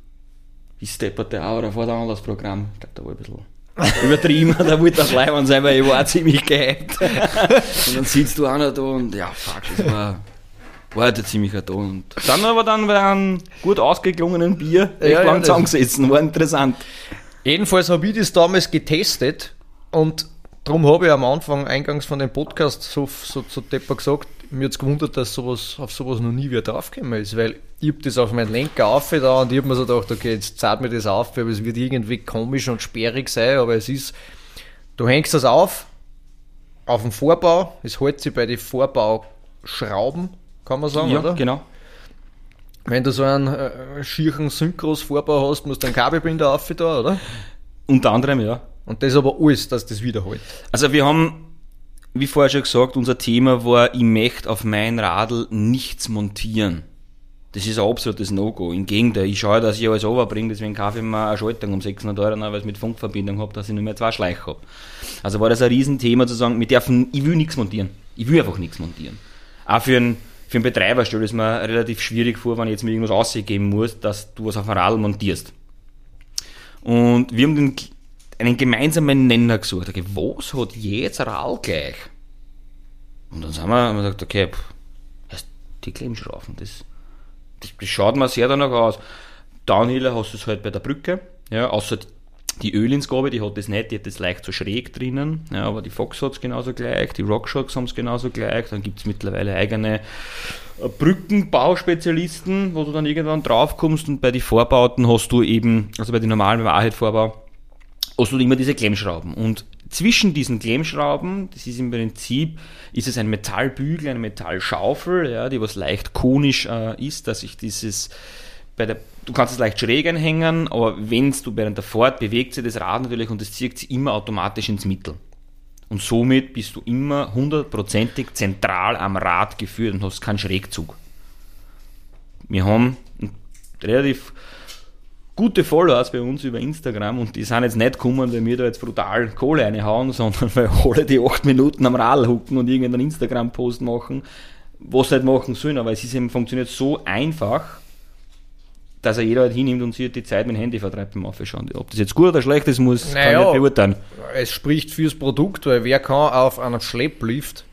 [0.81, 2.69] Ich stepperte auch, oder war da das Programm?
[2.75, 6.05] Ich glaube, da war ein bisschen übertrieben, da wollte das Leibwand sein, weil ich war
[6.07, 7.01] ziemlich gehypt.
[7.01, 10.21] und dann sitzt du einer da und ja, fuck, das war,
[10.95, 12.05] war halt ein ziemlicher Ton.
[12.27, 16.21] Dann aber dann bei einem gut ausgeklungenen Bier echt Ja, ja, lang das- zusammengesessen, war
[16.21, 16.77] interessant.
[17.45, 19.55] Jedenfalls habe ich das damals getestet
[19.91, 20.27] und
[20.65, 24.65] darum habe ich am Anfang eingangs von dem Podcast so, so, so depper gesagt, mir
[24.67, 28.03] hat es gewundert, dass sowas, auf sowas noch nie wieder draufgekommen ist, weil ich habe
[28.03, 30.81] das auf meinen Lenker auf da und ich habe mir so gedacht, okay, jetzt zahlt
[30.81, 34.15] mir das auf, aber es wird irgendwie komisch und sperrig sein, aber es ist,
[34.97, 35.87] du hängst das auf,
[36.87, 40.31] auf dem Vorbau, es hält sich bei den Vorbauschrauben,
[40.65, 41.35] kann man sagen, Ja, oder?
[41.35, 41.63] genau.
[42.85, 47.21] Wenn du so einen äh, schierchen Synchros-Vorbau hast, musst du einen Kabelbinder auf da, oder?
[47.87, 48.63] Unter anderem, ja.
[48.87, 50.41] Und das aber alles, dass das wiederholt.
[50.73, 51.48] Also wir haben,
[52.14, 56.83] wie vorher schon gesagt, unser Thema war, ich möchte auf mein Radl nichts montieren.
[57.53, 58.73] Das ist ein absolutes No-Go.
[58.73, 61.81] Im Gegenteil, ich schaue, dass ich alles overbringe, deswegen kaufe ich mir eine Schaltung um
[61.81, 64.61] 600 Euro, weil ich mit Funkverbindung habe, dass ich nur mehr zwei Schleiche habe.
[65.23, 67.90] Also war das ein Riesenthema zu sagen, wir dürfen, ich will nichts montieren.
[68.16, 69.18] Ich will einfach nichts montieren.
[69.64, 70.18] Auch für einen,
[70.49, 73.11] für einen Betreiber stelle ich es mir relativ schwierig vor, wenn ich jetzt mir irgendwas
[73.11, 75.53] ausgeben muss, dass du was auf ein Radl montierst.
[76.83, 77.77] Und wir haben den,
[78.38, 79.88] einen gemeinsamen Nenner gesucht.
[79.88, 81.96] Okay, was hat jetzt Radl gleich?
[83.31, 84.74] Und dann sind wir, haben wir gesagt, okay, pff,
[85.85, 86.85] die Klemmschrauben, das,
[87.61, 88.98] das, das schaut mir sehr danach aus.
[89.66, 91.20] Downhiller hast du es halt bei der Brücke,
[91.51, 91.98] ja, außer
[92.62, 95.83] die Ölinsgabe, die hat das nicht, die hat das leicht so schräg drinnen, ja, aber
[95.83, 99.07] die Fox hat es genauso gleich, die Rockshocks haben es genauso gleich, dann gibt es
[99.07, 100.01] mittlerweile eigene
[100.98, 106.18] Brückenbauspezialisten, wo du dann irgendwann draufkommst und bei den Vorbauten hast du eben, also bei
[106.18, 107.33] den normalen, beim
[108.19, 109.35] Hast du immer diese Klemmschrauben.
[109.35, 112.59] Und zwischen diesen Klemmschrauben, das ist im Prinzip,
[112.93, 117.57] ist es ein Metallbügel, eine Metallschaufel, ja, die was leicht konisch äh, ist, dass ich
[117.57, 118.11] dieses
[118.87, 122.65] der, du kannst es leicht schräg einhängen, aber wenn du während der Fahrt bewegt sich
[122.65, 125.15] das Rad natürlich und das zieht sich immer automatisch ins Mittel.
[125.89, 130.97] Und somit bist du immer hundertprozentig zentral am Rad geführt und hast keinen Schrägzug.
[132.49, 132.97] Wir haben
[133.83, 134.33] relativ
[135.38, 138.64] gute Followers bei uns über Instagram und die sind jetzt nicht gekommen, weil wir da
[138.64, 143.03] jetzt brutal Kohle reinhauen, sondern weil alle die acht Minuten am Rad hucken und irgendeinen
[143.07, 144.24] Instagram-Post machen,
[144.81, 147.79] was sie halt machen sollen, aber es ist eben, funktioniert so einfach,
[149.01, 151.70] dass er jeder halt hinnimmt und sich die Zeit mit dem Handy vertreibt beim Aufschauen.
[151.74, 153.40] Ob das jetzt gut oder schlecht ist, muss kann Naja.
[153.42, 153.94] ich nicht beurteilen.
[154.35, 157.64] Es spricht fürs Produkt, weil wer kann auf einem Schlepplift,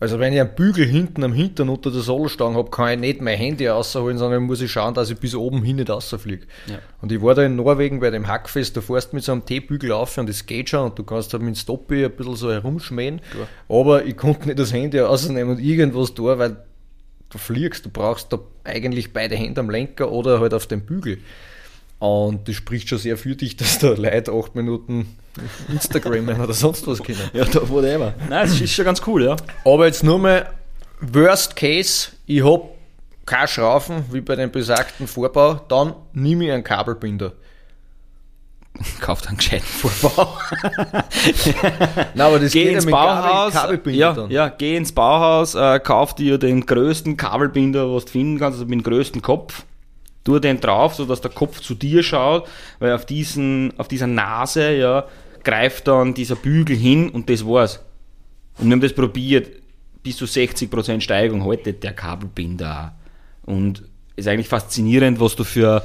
[0.00, 3.20] also wenn ich einen Bügel hinten am Hintern unter der Sollstange habe, kann ich nicht
[3.20, 6.46] mein Handy rausholen, sondern muss ich schauen, dass ich bis oben hin nicht rausfliege.
[6.68, 6.78] Ja.
[7.02, 9.44] Und ich war da in Norwegen bei dem Hackfest, da fährst du mit so einem
[9.44, 12.34] T-Bügel auf und das geht schon und du kannst halt mit dem Stoppi ein bisschen
[12.34, 13.20] so herumschmähen.
[13.68, 16.56] Aber ich konnte nicht das Handy rausnehmen und irgendwas tun, weil
[17.28, 21.18] du fliegst, du brauchst da eigentlich beide Hände am Lenker oder halt auf dem Bügel.
[22.00, 25.16] Und das spricht schon sehr für dich, dass da Leute acht Minuten
[25.68, 27.30] Instagrammen oder sonst was können.
[27.32, 28.14] Ja, da whatever.
[28.28, 29.36] Nein, das ist schon ganz cool, ja.
[29.64, 30.50] Aber jetzt nur mal
[31.00, 32.62] Worst Case, ich hab
[33.26, 37.34] keine Schrauben wie bei dem besagten Vorbau, dann nehme ich einen Kabelbinder.
[39.00, 40.38] kauft einen gescheiten Vorbau.
[42.14, 44.30] Nein, aber das geh geht ins ja mit Bauhaus, Kabel, Kabelbinder ja, dann.
[44.30, 48.64] ja, geh ins Bauhaus, äh, kauf dir den größten Kabelbinder, was du finden kannst, also
[48.64, 49.64] mit dem größten Kopf.
[50.24, 52.46] Tu den drauf, so dass der Kopf zu dir schaut,
[52.78, 55.06] weil auf diesen, auf dieser Nase, ja,
[55.42, 57.80] greift dann dieser Bügel hin und das war's.
[58.58, 59.50] Und wir haben das probiert,
[60.02, 62.94] bis zu 60% Steigung haltet der Kabelbinder.
[63.46, 63.82] Und
[64.16, 65.82] ist eigentlich faszinierend, was du für,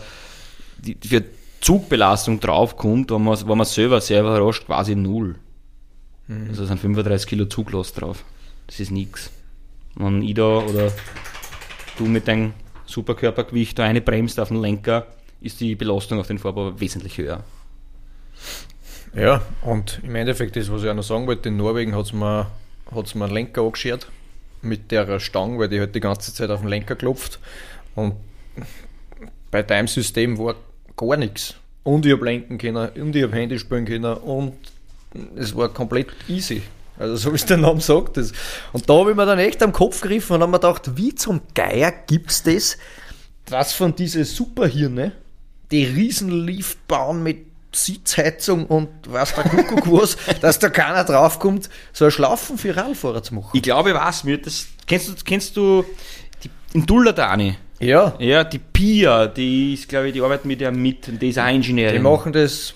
[1.01, 1.23] für
[1.61, 5.35] Zugbelastung draufkommt, wenn man, wenn man selber selber überrascht, quasi null.
[6.27, 8.23] Also sind 35 Kilo Zuglast drauf.
[8.67, 9.31] Das ist nix.
[9.95, 10.91] Wenn ich da oder
[11.97, 12.53] du mit deinem
[12.95, 15.05] Superkörpergewicht da eine bremst auf den Lenker,
[15.41, 17.43] ist die Belastung auf den Vorbau wesentlich höher.
[19.13, 22.13] Ja, und im Endeffekt, das, was ich auch noch sagen wollte, in Norwegen hat es
[22.13, 22.47] mir,
[22.93, 24.07] hat's mir einen Lenker angeschert
[24.61, 27.39] mit der Stange, weil die halt die ganze Zeit auf den Lenker klopft.
[27.95, 28.15] Und
[29.51, 30.55] bei deinem System war
[30.97, 31.55] gar nichts.
[31.83, 34.53] Und ich habe lenken können, und ich habe Handy spielen können, und
[35.35, 36.63] es war komplett easy.
[36.97, 38.17] Also so wie es der Name sagt.
[38.17, 38.31] Das.
[38.73, 41.13] Und da habe ich mir dann echt am Kopf gegriffen und habe mir gedacht, wie
[41.13, 42.77] zum Geier gibt es das,
[43.45, 45.11] dass von diese Superhirne,
[45.71, 52.05] die Riesenlift bauen mit Sitzheizung und was der Kuckuck was, dass da keiner draufkommt, so
[52.05, 53.51] ein Schlaufen für Radfahrer zu machen.
[53.53, 54.67] Ich glaube, was mir das.
[54.87, 55.83] Kennst du, kennst du
[56.43, 57.57] die, in Dulladani?
[57.79, 61.37] Ja, Ja, die Pia, die ist, glaube ich, die arbeitet mit der mit, die ist
[61.37, 61.95] auch Ingenieurin.
[61.95, 62.73] die machen das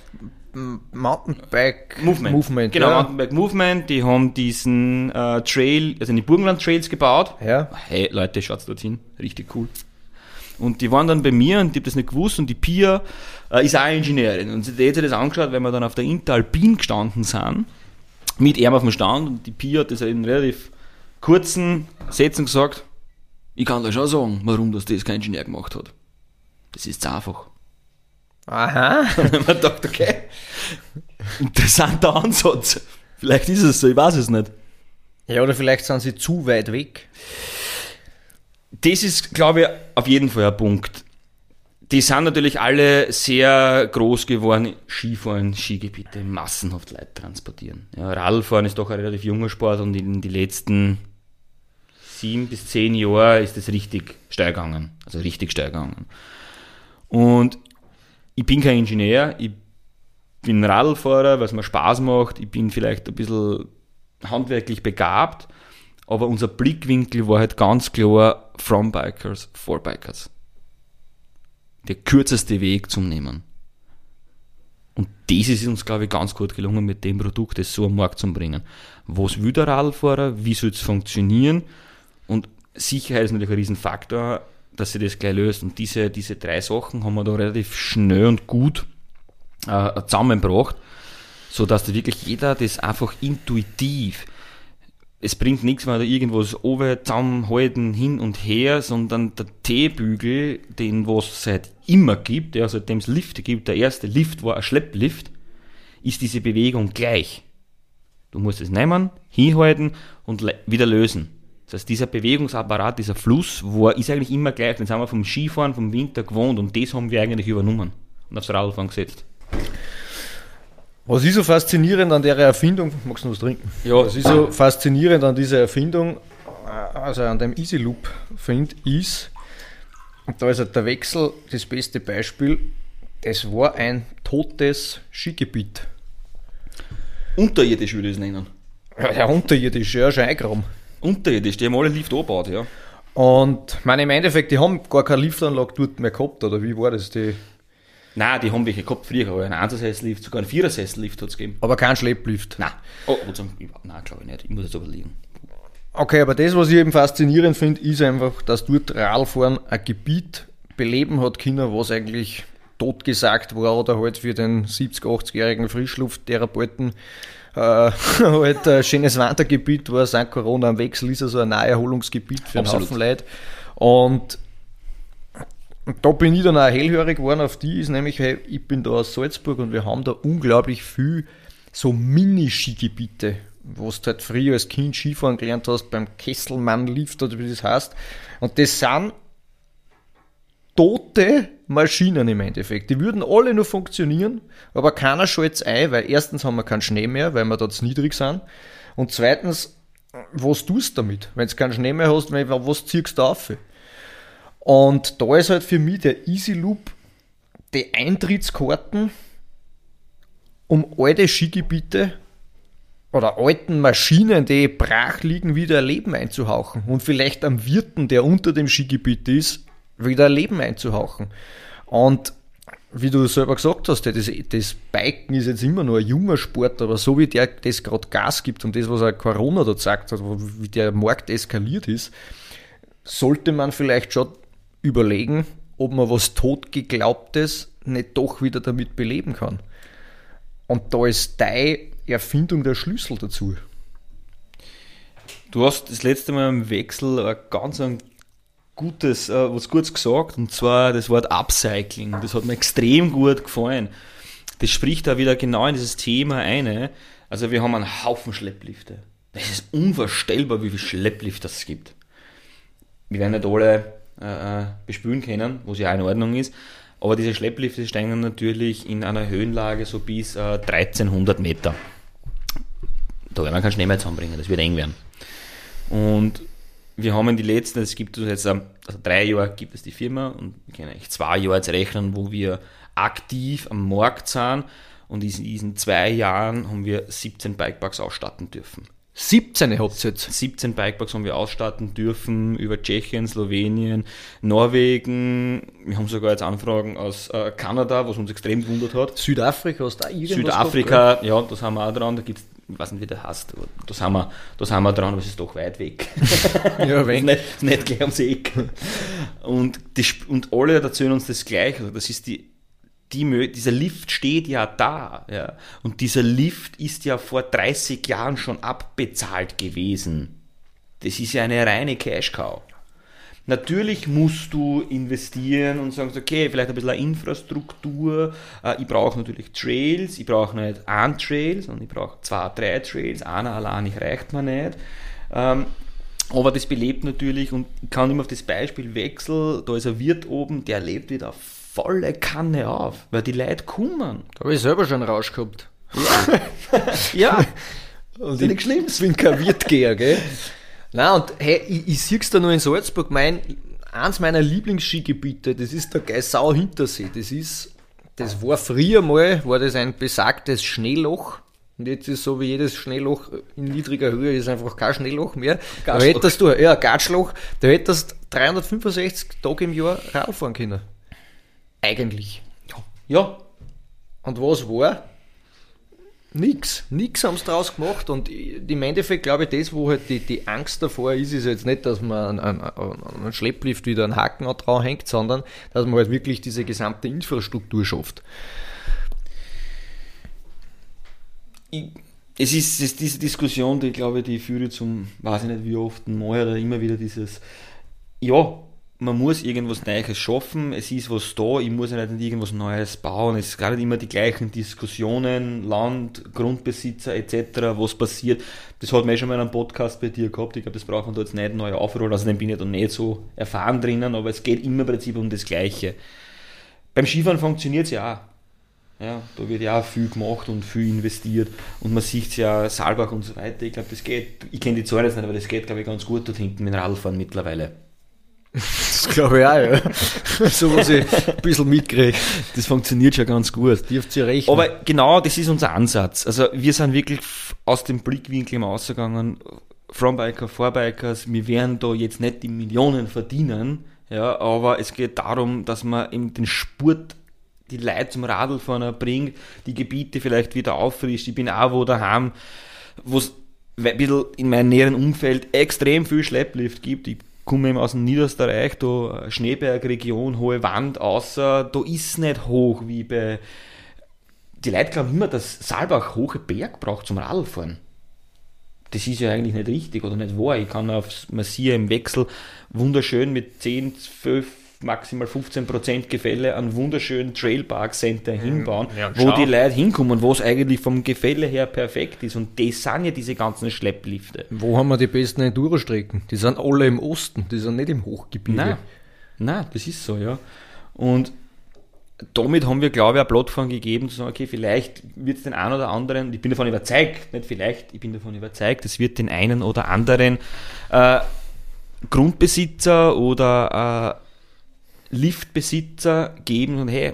[0.54, 2.36] Mountainbike Movement.
[2.36, 2.96] Movement genau, ja.
[2.96, 3.90] Mountainbike Movement.
[3.90, 7.36] Die haben diesen äh, Trail, also die Burgenland Trails gebaut.
[7.46, 7.70] Ja.
[7.88, 9.00] Hey Leute, schaut's dorthin.
[9.20, 9.68] Richtig cool.
[10.58, 13.02] Und die waren dann bei mir und ich hab das nicht gewusst und die Pia
[13.52, 14.52] äh, ist auch Ingenieurin.
[14.52, 17.66] Und sie die hat sich das angeschaut, weil wir dann auf der Interalpin gestanden sind,
[18.38, 20.72] mit ihm auf dem Stand und die Pia hat das in relativ
[21.22, 22.84] kurzen Sätzen gesagt,
[23.56, 25.92] ich kann dir schon sagen, warum das das kein Ingenieur gemacht hat.
[26.72, 27.48] Das ist einfach.
[28.46, 29.02] Aha.
[29.18, 30.16] Und dann haben wir gedacht, okay,
[31.40, 32.82] interessanter Ansatz.
[33.18, 34.52] Vielleicht ist es so, ich weiß es nicht.
[35.28, 37.08] Ja, oder vielleicht sind sie zu weit weg.
[38.72, 41.04] Das ist, glaube ich, auf jeden Fall ein Punkt.
[41.92, 44.76] Die sind natürlich alle sehr groß geworden.
[44.88, 47.88] Skifahren, Skigebiete, massenhaft Leute transportieren.
[47.96, 51.00] Ja, Radfahren ist doch ein relativ junger Sport und in den letzten
[52.02, 54.92] sieben bis zehn Jahren ist das richtig steil gegangen.
[55.06, 56.06] Also richtig steil gegangen.
[57.08, 57.58] Und
[58.36, 59.52] ich bin kein Ingenieur, ich
[60.42, 62.40] bin Radlfahrer, was mir Spaß macht.
[62.40, 63.68] Ich bin vielleicht ein bisschen
[64.24, 65.48] handwerklich begabt,
[66.08, 70.30] aber unser Blickwinkel war halt ganz klar from Bikers, for Bikers.
[71.88, 73.44] Der kürzeste Weg zum Nehmen.
[74.96, 77.96] Und das ist uns, glaube ich, ganz gut gelungen, mit dem Produkt das so am
[77.96, 78.64] Markt zu bringen.
[79.08, 80.44] Was will der Radlfahrer?
[80.44, 81.64] Wie soll es funktionieren?
[82.28, 84.42] Und Sicherheit ist natürlich ein Riesenfaktor,
[84.76, 85.64] dass sie das gleich löst.
[85.64, 88.86] Und diese, diese drei Sachen haben wir da relativ schnell und gut
[89.68, 90.76] äh, zusammengebracht,
[91.50, 94.26] so dass da wirklich jeder das einfach intuitiv
[95.22, 101.08] es bringt nichts, wenn da irgendwas oben zusammenhalten, hin und her, sondern der T-Bügel, den
[101.08, 105.32] was seit immer gibt, ja, seitdem es Lifte gibt, der erste Lift war ein Schlepplift,
[106.04, 107.44] ist diese Bewegung gleich.
[108.32, 109.92] Du musst es nehmen, hinhalten
[110.24, 111.30] und wieder lösen.
[111.66, 114.78] Das heißt, dieser Bewegungsapparat, dieser Fluss, war, ist eigentlich immer gleich.
[114.78, 117.92] Den haben wir vom Skifahren, vom Winter gewohnt und das haben wir eigentlich übernommen
[118.30, 119.26] und aufs Radfahren gesetzt.
[121.06, 122.92] Was ist so faszinierend an der Erfindung?
[123.06, 123.72] Magst du was trinken?
[123.84, 123.96] Ja.
[123.96, 126.18] Was ist so faszinierend an dieser Erfindung,
[126.94, 129.32] also an dem Easy Loop, finde ist,
[130.28, 132.60] und da ist halt der Wechsel das beste Beispiel,
[133.22, 135.88] das war ein totes Skigebiet.
[137.36, 138.46] Unterirdisch würde ich es nennen.
[139.00, 140.64] Ja, ja, unterirdisch, ja, schon eingraben.
[141.02, 142.68] Unterirdisch, die haben alle Lift angebaut, ja.
[143.16, 146.92] Und meine, im Endeffekt, die haben gar keine Liftanlage dort mehr gehabt, oder wie war
[146.92, 147.10] das?
[147.10, 147.34] Die,
[148.16, 151.58] Nein, die haben welche gehabt früher, aber einen Einzelssessellift, sogar einen Vierersessellift hat es gegeben.
[151.62, 152.56] aber kein Schlepplift.
[152.58, 152.72] Nein.
[153.08, 153.18] Oh,
[153.84, 154.44] nein, glaube ich nicht.
[154.46, 155.16] Ich muss jetzt überlegen.
[155.94, 160.48] Okay, aber das, was ich eben faszinierend finde, ist einfach, dass dort Radfahren ein Gebiet
[160.78, 162.46] beleben hat können, was eigentlich
[162.78, 166.94] totgesagt war oder halt für den 70-, 80-jährigen Frischlufttherapeuten
[167.56, 167.60] äh,
[168.20, 170.06] halt ein schönes Wandergebiet war.
[170.06, 172.90] Seit Corona am Wechsel ist also ein Naherholungsgebiet für einen Absolut.
[172.90, 173.24] Haufen Leute.
[173.76, 174.40] Und
[175.90, 178.84] und da bin ich dann auch hellhörig geworden auf die, ist nämlich, hey, ich bin
[178.84, 181.26] da aus Salzburg und wir haben da unglaublich viel
[181.72, 187.50] so Mini-Skigebiete, wo du halt früher als Kind Skifahren gelernt hast, beim Kesselmann-Lift oder wie
[187.50, 187.96] das heißt.
[188.40, 189.14] Und das sind
[190.76, 192.92] tote Maschinen im Endeffekt.
[192.92, 194.42] Die würden alle nur funktionieren,
[194.76, 197.84] aber keiner schalt's ein, weil erstens haben wir keinen Schnee mehr, weil wir da zu
[197.84, 198.42] niedrig sind.
[198.96, 199.76] Und zweitens,
[200.34, 201.30] was tust du damit?
[201.34, 203.54] Wenn du keinen Schnee mehr hast, was ziehst du auf?
[204.70, 206.92] Und da ist halt für mich der Easy Loop
[207.74, 209.10] die Eintrittskarten
[210.68, 212.14] um alte Skigebiete
[213.12, 218.54] oder alten Maschinen, die brach liegen, wieder Leben einzuhauchen und vielleicht am Wirten, der unter
[218.54, 219.66] dem Skigebiet ist,
[219.98, 221.32] wieder Leben einzuhauchen.
[221.88, 222.34] Und
[222.92, 226.84] wie du selber gesagt hast, das, das Biken ist jetzt immer nur ein junger Sport,
[226.84, 230.12] aber so wie der das gerade Gas gibt und das, was auch Corona da gesagt
[230.12, 232.14] hat, wie der Markt eskaliert ist,
[233.04, 234.28] sollte man vielleicht schon
[234.82, 235.46] überlegen,
[235.78, 239.60] ob man was totgeglaubtes nicht doch wieder damit beleben kann.
[240.68, 243.56] Und da ist deine Erfindung der Schlüssel dazu.
[245.52, 247.98] Du hast das letzte Mal im Wechsel ein ganz ein
[248.76, 252.12] gutes, äh, was Gutes gesagt, und zwar das Wort Upcycling.
[252.22, 253.90] Das hat mir extrem gut gefallen.
[254.60, 256.90] Das spricht da wieder genau in dieses Thema ein.
[257.30, 259.04] Also wir haben einen Haufen Schlepplifte.
[259.34, 261.94] Das ist unvorstellbar, wie viele Schlepplifte es gibt.
[263.10, 266.54] Wir werden nicht alle äh, äh bespülen können, was ja auch in Ordnung ist.
[267.02, 271.74] Aber diese Schlepplifte steigen natürlich in einer Höhenlage so bis äh, 1300 Meter.
[273.32, 274.96] Da werden wir keinen Schnee mehr zusammenbringen, das wird eng werden.
[275.90, 276.42] Und
[276.98, 278.62] wir haben in die letzten, es gibt jetzt also
[279.02, 282.32] drei Jahre gibt es die Firma und wir können eigentlich zwei Jahre jetzt rechnen, wo
[282.32, 282.60] wir
[282.96, 284.66] aktiv am Markt sind
[285.08, 288.88] und in diesen zwei Jahren haben wir 17 Bikeparks ausstatten dürfen.
[289.22, 290.32] 17 habt ihr jetzt?
[290.32, 294.06] 17 Bikeparks haben wir ausstatten dürfen über Tschechien, Slowenien,
[294.42, 295.68] Norwegen.
[295.86, 299.18] Wir haben sogar jetzt Anfragen aus äh, Kanada, was uns extrem gewundert hat.
[299.18, 302.16] Südafrika hast du auch irgendwas Südafrika, gehabt, ja, das haben wir auch dran.
[302.16, 303.56] Da gibt's, ich weiß nicht, wie der heißt,
[303.86, 306.08] das haben wir, das haben wir dran, aber es ist doch weit weg.
[306.80, 307.26] ja, weg.
[307.26, 308.54] nicht, nicht gleich ums Eck.
[309.44, 311.82] Und, die, und alle erzählen uns das Gleiche.
[311.82, 312.50] Also das ist die
[313.14, 315.26] die, dieser Lift steht ja da.
[315.32, 315.54] Ja.
[315.84, 320.40] Und dieser Lift ist ja vor 30 Jahren schon abbezahlt gewesen.
[321.02, 322.62] Das ist ja eine reine Cash-Cow.
[323.46, 328.36] Natürlich musst du investieren und sagen, okay, vielleicht ein bisschen Infrastruktur.
[328.64, 332.78] Äh, ich brauche natürlich Trails, ich brauche nicht ein Trail, sondern ich brauche zwei, drei
[332.78, 333.24] Trails.
[333.24, 334.78] Einer allein reicht mir nicht.
[335.34, 335.66] Ähm,
[336.30, 339.64] aber das belebt natürlich und ich kann immer auf das Beispiel wechseln.
[339.66, 341.34] Da ist ein Wirt oben, der lebt wieder
[341.72, 344.24] volle Kanne auf, weil die Leute kommen.
[344.36, 345.70] Da habe ich selber schon einen Rausch gehabt.
[345.94, 346.88] Ja.
[347.14, 347.46] ja.
[348.20, 348.86] Und ich, schlimm.
[348.88, 350.18] Ich bin kein Wirtgeher, gell?
[350.92, 353.40] Nein, und hey, ich, ich sehe es da nur in Salzburg, mein,
[353.92, 357.10] eins meiner Lieblingsskigebiete, das ist der Geisau Hintersee.
[357.14, 357.72] Das ist,
[358.16, 361.40] das war früher mal, war das ein besagtes Schneeloch.
[361.78, 365.60] Und jetzt ist so wie jedes Schneeloch in niedriger Höhe ist einfach kein Schneeloch mehr.
[365.86, 370.82] Da hättest du, ja, Gatschloch, da hättest 365 Tage im Jahr Radfahren fahren können.
[371.82, 372.42] Eigentlich.
[373.08, 373.38] Ja.
[374.22, 375.04] Und was war?
[376.32, 376.84] Nix.
[376.92, 378.10] Nix haben sie daraus gemacht.
[378.10, 381.66] Und im Endeffekt glaube ich, das, wo halt die, die Angst davor ist, ist jetzt
[381.66, 386.12] nicht, dass man an, einen Schlepplift wieder einen Haken drauf hängt, sondern dass man halt
[386.12, 388.22] wirklich diese gesamte Infrastruktur schafft.
[391.72, 391.88] Ich,
[392.38, 395.66] es ist, es ist diese Diskussion, die glaube ich, die führe zum, weiß ich nicht
[395.66, 397.42] wie oft, mal oder immer wieder dieses,
[398.22, 398.60] ja,
[399.02, 402.98] man muss irgendwas Neues schaffen, es ist was da, ich muss ja nicht irgendwas Neues
[402.98, 403.38] bauen.
[403.38, 408.42] Es gar nicht immer die gleichen Diskussionen, Land, Grundbesitzer etc., was passiert.
[408.80, 411.06] Das hat man schon mal in einem Podcast bei dir gehabt, ich glaube, das braucht
[411.06, 414.16] man da jetzt nicht neu aufrollen, also dann bin ich da nicht so erfahren drinnen,
[414.16, 415.96] aber es geht immer im Prinzip um das Gleiche.
[416.94, 418.20] Beim Skifahren funktioniert es ja auch.
[419.02, 421.48] Ja, da wird ja auch viel gemacht und viel investiert
[421.80, 423.66] und man sieht es ja, Saalbach und so weiter.
[423.66, 425.88] Ich glaube, das geht, ich kenne die Zahlen jetzt nicht, aber das geht, glaube ich,
[425.88, 427.72] ganz gut dort hinten mit dem Radfahren mittlerweile.
[429.02, 430.50] Das glaube ich auch, ja.
[430.50, 432.18] so was ich ein bisschen mitkriege.
[432.56, 433.90] Das funktioniert schon ganz gut.
[433.90, 434.50] Dürft ihr recht.
[434.50, 436.28] Aber genau das ist unser Ansatz.
[436.28, 437.22] Also wir sind wirklich
[437.64, 439.38] aus dem Blickwinkel im ausgegangen,
[439.90, 445.66] Frontbiker, Vorbikers, wir werden da jetzt nicht die Millionen verdienen, ja, aber es geht darum,
[445.66, 447.16] dass man eben den Sport
[447.72, 451.28] die Leute zum Radlfahren bringt, die Gebiete vielleicht wieder auffrischt.
[451.28, 452.34] Ich bin auch wo daheim,
[453.04, 453.34] wo es
[453.78, 457.08] ein bisschen in meinem näheren Umfeld extrem viel Schlepplift gibt.
[457.08, 457.18] Ich
[457.50, 463.04] komme eben aus dem Niederösterreich, da Schneebergregion, hohe Wand, außer da ist nicht hoch wie
[463.04, 463.40] bei.
[464.54, 467.80] Die Leute glauben immer, dass Saalbach hohe Berg braucht zum Radfahren.
[468.92, 470.58] Das ist ja eigentlich nicht richtig oder nicht wahr.
[470.58, 472.28] Ich kann auf Massier im Wechsel
[472.70, 474.48] wunderschön mit 10, 12
[474.82, 480.42] maximal 15% Gefälle an wunderschönen Trailpark Center hinbauen, ja, wo die Leute hinkommen, wo es
[480.42, 482.38] eigentlich vom Gefälle her perfekt ist.
[482.38, 484.46] Und das sind ja diese ganzen Schlepplifte.
[484.50, 486.24] Wo haben wir die besten Enduro-Strecken?
[486.32, 488.58] Die sind alle im Osten, die sind nicht im Hochgebirge.
[488.58, 488.78] Nein,
[489.38, 490.40] Nein das ist so, ja.
[490.94, 491.34] Und
[492.34, 495.54] damit haben wir, glaube ich, eine Plattform gegeben, zu sagen, okay, vielleicht wird es den
[495.54, 499.18] einen oder anderen, ich bin davon überzeugt, nicht vielleicht, ich bin davon überzeugt, es wird
[499.18, 500.38] den einen oder anderen
[500.90, 501.20] äh,
[502.10, 504.29] Grundbesitzer oder äh,
[505.10, 507.14] Liftbesitzer geben und hey,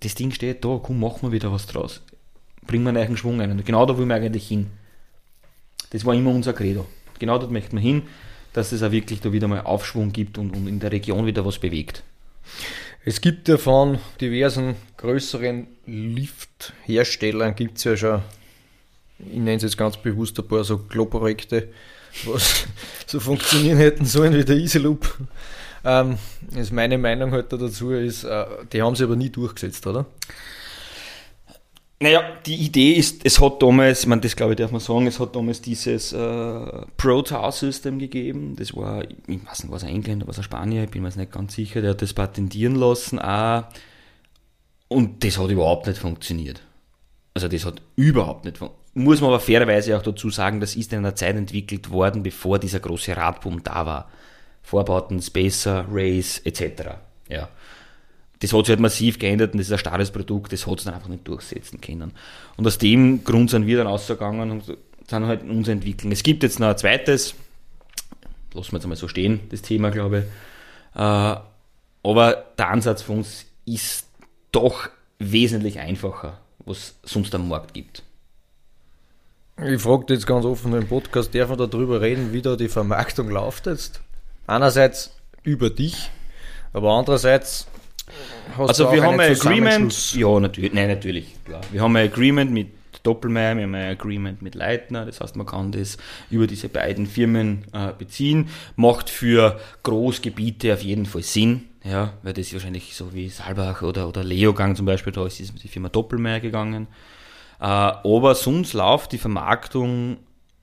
[0.00, 2.02] das Ding steht da, komm, machen wir wieder was draus.
[2.66, 3.50] bringen wir einen neuen Schwung ein.
[3.50, 4.66] Und genau da wollen wir eigentlich hin.
[5.90, 6.86] Das war immer unser Credo.
[7.18, 8.02] Genau dort möchten wir hin,
[8.52, 11.44] dass es auch wirklich da wieder mal Aufschwung gibt und, und in der Region wieder
[11.44, 12.02] was bewegt.
[13.04, 18.22] Es gibt ja von diversen größeren Liftherstellern gibt es ja schon,
[19.20, 21.68] ich nenne es jetzt ganz bewusst ein paar so Klo-Projekte,
[22.24, 22.66] was
[23.06, 25.18] so funktionieren hätten sollen wie der Easy Loop.
[25.88, 26.18] Ähm,
[26.56, 30.06] ist meine Meinung halt dazu ist, äh, die haben sie aber nie durchgesetzt, oder?
[32.00, 35.06] Naja, die Idee ist, es hat damals, ich meine, das glaube ich darf man sagen,
[35.06, 38.56] es hat damals dieses äh, Pro-Tower-System gegeben.
[38.56, 41.16] Das war, ich weiß nicht, was ein Engländer, was ein Spanier, ich bin mir jetzt
[41.16, 43.64] nicht ganz sicher, der hat das patentieren lassen auch.
[44.88, 46.60] Und das hat überhaupt nicht funktioniert.
[47.32, 48.86] Also das hat überhaupt nicht funktioniert.
[48.96, 52.58] Muss man aber fairerweise auch dazu sagen, das ist in einer Zeit entwickelt worden, bevor
[52.58, 54.10] dieser große Radboom da war.
[54.66, 56.96] Vorbauten, Spacer, Race etc.
[57.28, 57.48] Ja
[58.40, 60.84] das hat sich halt massiv geändert und das ist ein starres Produkt, das hat es
[60.84, 62.12] dann einfach nicht durchsetzen können.
[62.56, 66.12] Und aus dem Grund sind wir dann ausgegangen und sind halt in uns entwickeln.
[66.12, 67.34] Es gibt jetzt noch ein zweites,
[68.52, 71.00] lassen wir jetzt einmal so stehen, das Thema, glaube ich.
[71.00, 71.36] Äh,
[72.02, 74.06] aber der Ansatz von uns ist
[74.52, 78.02] doch wesentlich einfacher, was sonst am Markt gibt.
[79.64, 83.30] Ich frage jetzt ganz offen im Podcast, darf man darüber reden, wie da die Vermarktung
[83.30, 84.02] läuft jetzt?
[84.46, 86.10] Einerseits über dich,
[86.72, 87.66] aber andererseits
[88.56, 91.60] Hast also wir haben ein Agreement, ja natürlich, nein natürlich, klar.
[91.72, 92.68] Wir haben ein Agreement mit
[93.02, 95.96] Doppelmeier, wir haben ein Agreement mit Leitner, das heißt man kann das
[96.30, 102.32] über diese beiden Firmen äh, beziehen, macht für Großgebiete auf jeden Fall Sinn, ja, weil
[102.32, 105.88] das ist wahrscheinlich so wie Salbach oder, oder Leogang zum Beispiel, da ist die Firma
[105.88, 106.86] Doppelmeier gegangen.
[107.60, 110.18] Äh, aber sonst läuft die Vermarktung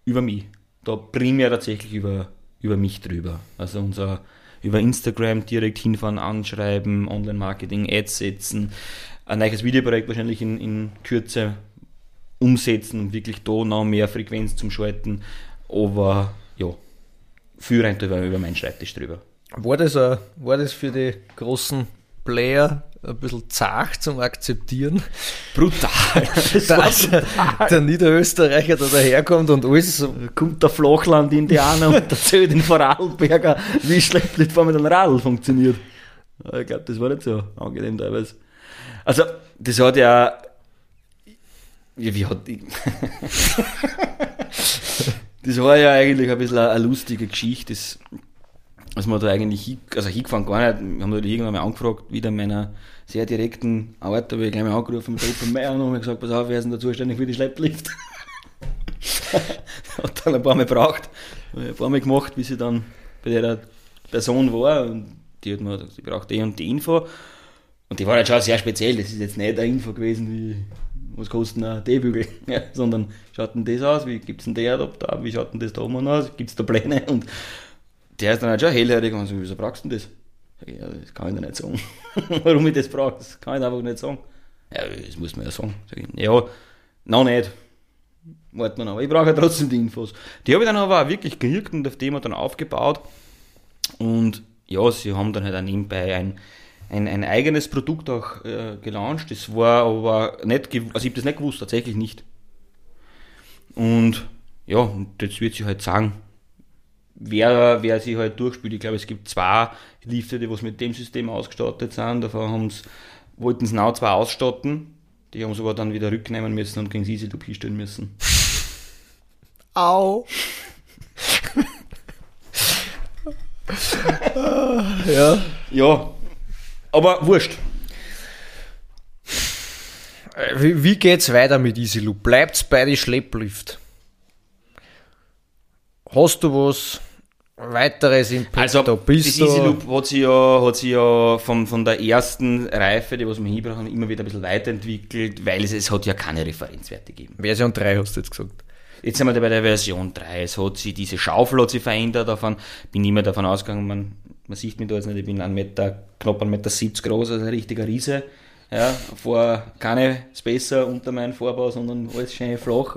[0.06, 0.46] über mich.
[0.84, 2.30] Da primär tatsächlich über,
[2.64, 3.40] über mich drüber.
[3.60, 4.22] Also unser
[4.64, 8.72] über Instagram direkt hinfahren, anschreiben, Online-Marketing, Ads setzen,
[9.26, 11.56] ein neues Videoprojekt wahrscheinlich in, in Kürze
[12.40, 15.22] umsetzen und wirklich da noch mehr Frequenz zum Schalten.
[15.70, 16.68] Aber ja,
[17.60, 19.22] viel rein drüber, über meinen Schreibtisch drüber.
[19.56, 21.88] War das, war das für die großen
[22.24, 25.04] Player ein bisschen zart zum Akzeptieren.
[25.54, 25.90] Brutal.
[26.54, 27.10] Das dass
[27.70, 30.08] der Niederösterreicher da daherkommt und alles.
[30.36, 35.76] Kommt der Flachland-Indianer und erzählt den Vorarlberger, wie Schleppliftfahren mit einem Radl funktioniert.
[36.44, 38.36] Ich glaube, das war nicht so angenehm teilweise.
[39.06, 39.24] Also,
[39.60, 40.34] das hat ja.
[41.96, 42.40] Wie, hat.
[45.44, 47.74] das war ja eigentlich ein bisschen eine lustige Geschichte.
[47.74, 48.00] Das
[48.96, 52.12] als wir da eigentlich hin, also hingefahren gar nicht, wir haben da irgendwann mal angefragt,
[52.12, 52.74] wieder in meiner
[53.06, 56.20] sehr direkten Art, da habe ich gleich mal angerufen mit Open Meier und habe gesagt,
[56.20, 57.90] pass auf, wer ist denn da zuständig für die Schlepplift?
[59.34, 61.10] hat dann ein paar Mal gebraucht,
[61.56, 62.84] ein paar Mal gemacht, bis ich dann
[63.24, 63.62] bei der
[64.10, 67.08] Person war und die hat mir gesagt, ich brauche die und die Info.
[67.90, 70.66] Und die war halt schon sehr speziell, das ist jetzt nicht eine Info gewesen wie
[71.16, 74.76] was kostet ein D-Bügel, ja, sondern schaut denn das aus, wie gibt es denn der
[74.76, 77.04] Adapter, wie schaut denn das da oben aus, gibt es da Pläne?
[77.08, 77.26] Und
[78.20, 80.10] der ist dann halt schon hellhörig und so, wieso brauchst du denn das?
[80.66, 81.80] Ja, das kann ich dir nicht sagen.
[82.44, 84.20] Warum ich das brauche, das kann ich einfach nicht sagen.
[84.74, 85.76] Ja, das muss man ja sagen.
[86.16, 86.44] Ja,
[87.06, 87.52] noch nicht.
[88.52, 88.94] Warten wir noch.
[88.94, 90.14] Aber ich brauche ja trotzdem die Infos.
[90.46, 93.02] Die habe ich dann aber auch wirklich gekriegt und auf dem dann aufgebaut.
[93.98, 96.40] Und ja, sie haben dann halt auch nebenbei ein,
[96.90, 99.32] ein, ein eigenes Produkt auch äh, gelauncht.
[99.32, 102.24] Das war aber nicht, also ich habe das nicht gewusst, tatsächlich nicht.
[103.76, 104.26] Und
[104.66, 106.14] ja, und jetzt wird sie halt sagen,
[107.16, 108.74] wer, wer sich halt durchspielt.
[108.74, 109.70] Ich glaube, es gibt zwei
[110.04, 112.22] Lifte, die was mit dem System ausgestattet sind.
[112.22, 112.84] Davon haben's,
[113.38, 114.94] wollten sie genau zwei ausstatten.
[115.34, 118.16] Die haben sie aber dann wieder rücknehmen müssen und gegen Easy Loop hinstellen müssen.
[119.74, 120.28] Au!
[125.08, 125.42] ja.
[125.72, 126.14] Ja.
[126.92, 127.58] Aber wurscht.
[130.58, 132.24] Wie, wie geht's weiter mit Easy Loop?
[132.24, 133.78] Bleibt's bei die Schlepplift?
[136.16, 137.02] Hast du was
[137.58, 138.80] weiteres Petto?
[138.80, 142.68] Also, Bist das Easy Loop hat sich ja, hat sich ja von, von der ersten
[142.68, 146.14] Reife, die was wir hinbrachen, immer wieder ein bisschen weiterentwickelt, weil es, es hat ja
[146.14, 147.36] keine Referenzwerte gegeben.
[147.40, 148.64] Version 3 hast du jetzt gesagt.
[149.02, 150.44] Jetzt sind wir bei der Version 3.
[150.44, 152.56] Es hat sich, diese Schaufel hat sich verändert davon.
[152.92, 154.12] Bin immer davon ausgegangen, man,
[154.48, 157.32] man sieht mich da jetzt nicht, ich bin ein Meter, knapp ein Meter 70 groß,
[157.32, 158.24] also ein richtiger Riese.
[158.72, 162.96] Ja, vor keine Spacer unter meinem Vorbau, sondern alles schön flach.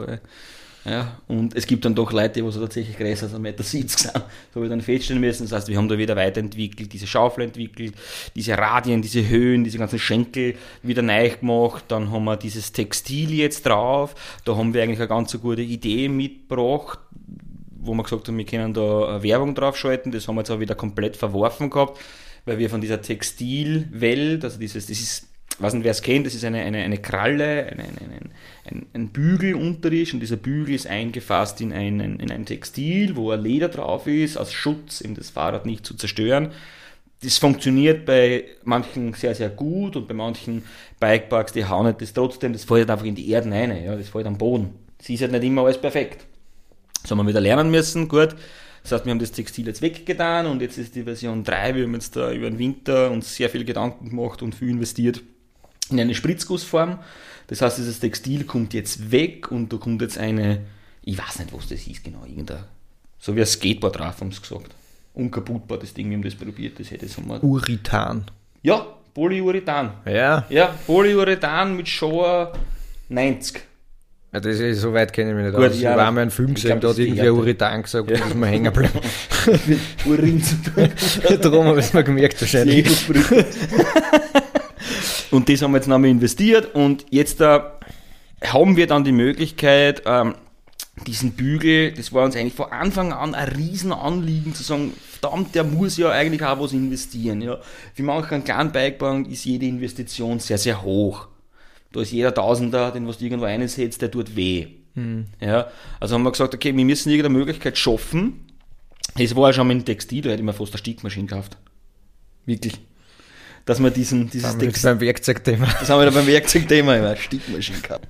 [0.88, 3.92] Ja, und es gibt dann doch Leute, die so tatsächlich größer als 1,70 Meter sind.
[3.92, 4.14] Das
[4.54, 5.42] habe ich dann feststellen müssen.
[5.42, 7.94] Das heißt, wir haben da wieder weiterentwickelt, diese Schaufel entwickelt,
[8.36, 11.86] diese Radien, diese Höhen, diese ganzen Schenkel wieder neu gemacht.
[11.88, 14.14] Dann haben wir dieses Textil jetzt drauf.
[14.44, 17.00] Da haben wir eigentlich eine ganz gute Idee mitgebracht,
[17.80, 20.12] wo wir gesagt haben, wir können da Werbung draufschalten.
[20.12, 21.98] Das haben wir jetzt auch wieder komplett verworfen gehabt,
[22.44, 25.26] weil wir von dieser Textilwelt, also dieses, das ist
[25.58, 28.20] weiß nicht, wer es kennt, das ist eine, eine, eine Kralle, eine, eine,
[28.64, 33.30] ein, ein Bügel unterirdisch und dieser Bügel ist eingefasst in, einen, in ein Textil, wo
[33.30, 36.50] ein Leder drauf ist, als Schutz, um das Fahrrad nicht zu zerstören.
[37.22, 40.62] Das funktioniert bei manchen sehr, sehr gut und bei manchen
[41.00, 44.10] Bikeparks, die hauen das trotzdem, das fällt halt einfach in die Erde rein, ja, das
[44.10, 44.74] fällt am Boden.
[44.98, 46.26] Das ist halt nicht immer alles perfekt.
[47.00, 48.36] Das haben wir wieder lernen müssen, gut.
[48.82, 51.74] Das heißt, wir haben das Textil jetzt weggetan und jetzt ist die Version 3.
[51.74, 55.22] Wir haben jetzt da über den Winter uns sehr viel Gedanken gemacht und viel investiert
[55.90, 56.98] in eine Spritzgussform.
[57.48, 60.60] Das heißt, dieses Textil kommt jetzt weg und da kommt jetzt eine,
[61.02, 62.64] ich weiß nicht, was das ist genau, irgendein,
[63.18, 64.74] so wie ein Skateboard drauf, haben sie gesagt.
[65.14, 67.38] Unkaputtbar, das Ding, wir haben das probiert, das hätte so mal.
[67.40, 68.24] Uritan.
[68.62, 69.92] Ja, Polyurethan.
[70.04, 70.44] Ja.
[70.50, 72.52] Ja, Polyurethan mit Shower
[73.08, 73.62] 90.
[74.32, 75.80] Ja, das ist, so weit kenne ich mich nicht Gut, aus.
[75.80, 77.32] ja, ich war einmal einen Film ich gesehen, da hat Härte.
[77.32, 78.16] Uritan gesagt, Ja.
[78.26, 79.00] ist mir hängen geblieben.
[80.04, 80.88] Urin zu tun.
[81.40, 82.86] Darum habe ich es mir gemerkt wahrscheinlich.
[85.30, 87.60] und das haben wir jetzt nochmal investiert und jetzt äh,
[88.44, 90.34] haben wir dann die Möglichkeit, ähm,
[91.06, 95.64] diesen Bügel, das war uns eigentlich von Anfang an ein Riesenanliegen zu sagen, verdammt, der
[95.64, 97.42] muss ja eigentlich auch was investieren.
[97.42, 97.58] Ja.
[97.94, 101.28] Für manchen kleinen Bikebank ist jede Investition sehr, sehr hoch.
[101.92, 104.68] Da ist jeder Tausender, den was du irgendwo einsetzt, der tut weh.
[105.40, 105.68] Ja,
[106.00, 108.46] also haben wir gesagt, okay, wir müssen irgendeine Möglichkeit schaffen.
[109.18, 111.58] Es war ja schon mit dem Textil, da hätte ich mir fast eine Stickmaschine gekauft.
[112.46, 112.78] Wirklich.
[113.66, 115.66] Dass man diesen, dieses jetzt Textil, beim Werkzeugthema.
[115.80, 118.08] das haben wir da beim Werkzeugthema immer, Stickmaschine gehabt.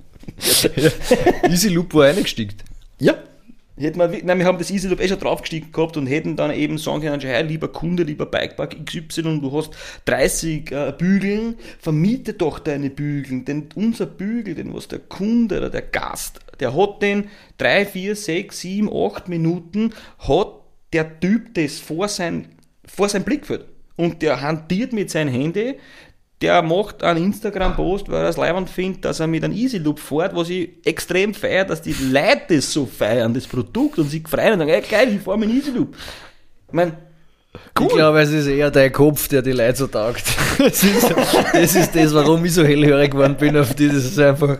[1.49, 2.55] Easy Loop war eingestiegen.
[2.99, 3.15] Ja.
[3.79, 6.79] Hätten wir, nein, wir haben das EasyLoop eh schon draufgestiegen gehabt und hätten dann eben
[6.79, 9.69] sagen können, hey, lieber Kunde, lieber Bikepark XY, du hast
[10.05, 15.69] 30 äh, Bügeln, vermiete doch deine Bügeln, denn unser Bügel, den was der Kunde oder
[15.69, 17.29] der Gast, der hat den
[17.59, 20.53] 3, 4, 6, 7, 8 Minuten, hat
[20.91, 22.47] der Typ das vor sein,
[22.83, 23.65] vor sein Blickfeld
[23.97, 25.75] und der hantiert mit seinem Handy,
[26.41, 29.99] der macht einen Instagram-Post, weil er es leibend findet, dass er mit einem Easy Loop
[29.99, 34.27] fährt, was ich extrem feiere, dass die Leute das so feiern, das Produkt, und sich
[34.27, 35.95] freuen und sagen, ey, geil, ich fahre mit einem Easy Loop.
[36.67, 36.93] Ich meine,
[37.79, 40.23] Ich glaube, es ist eher dein Kopf, der die Leute so taugt.
[40.59, 41.09] Das ist
[41.53, 43.87] das, ist das warum ich so hellhörig geworden bin auf die.
[43.87, 44.57] Das ist einfach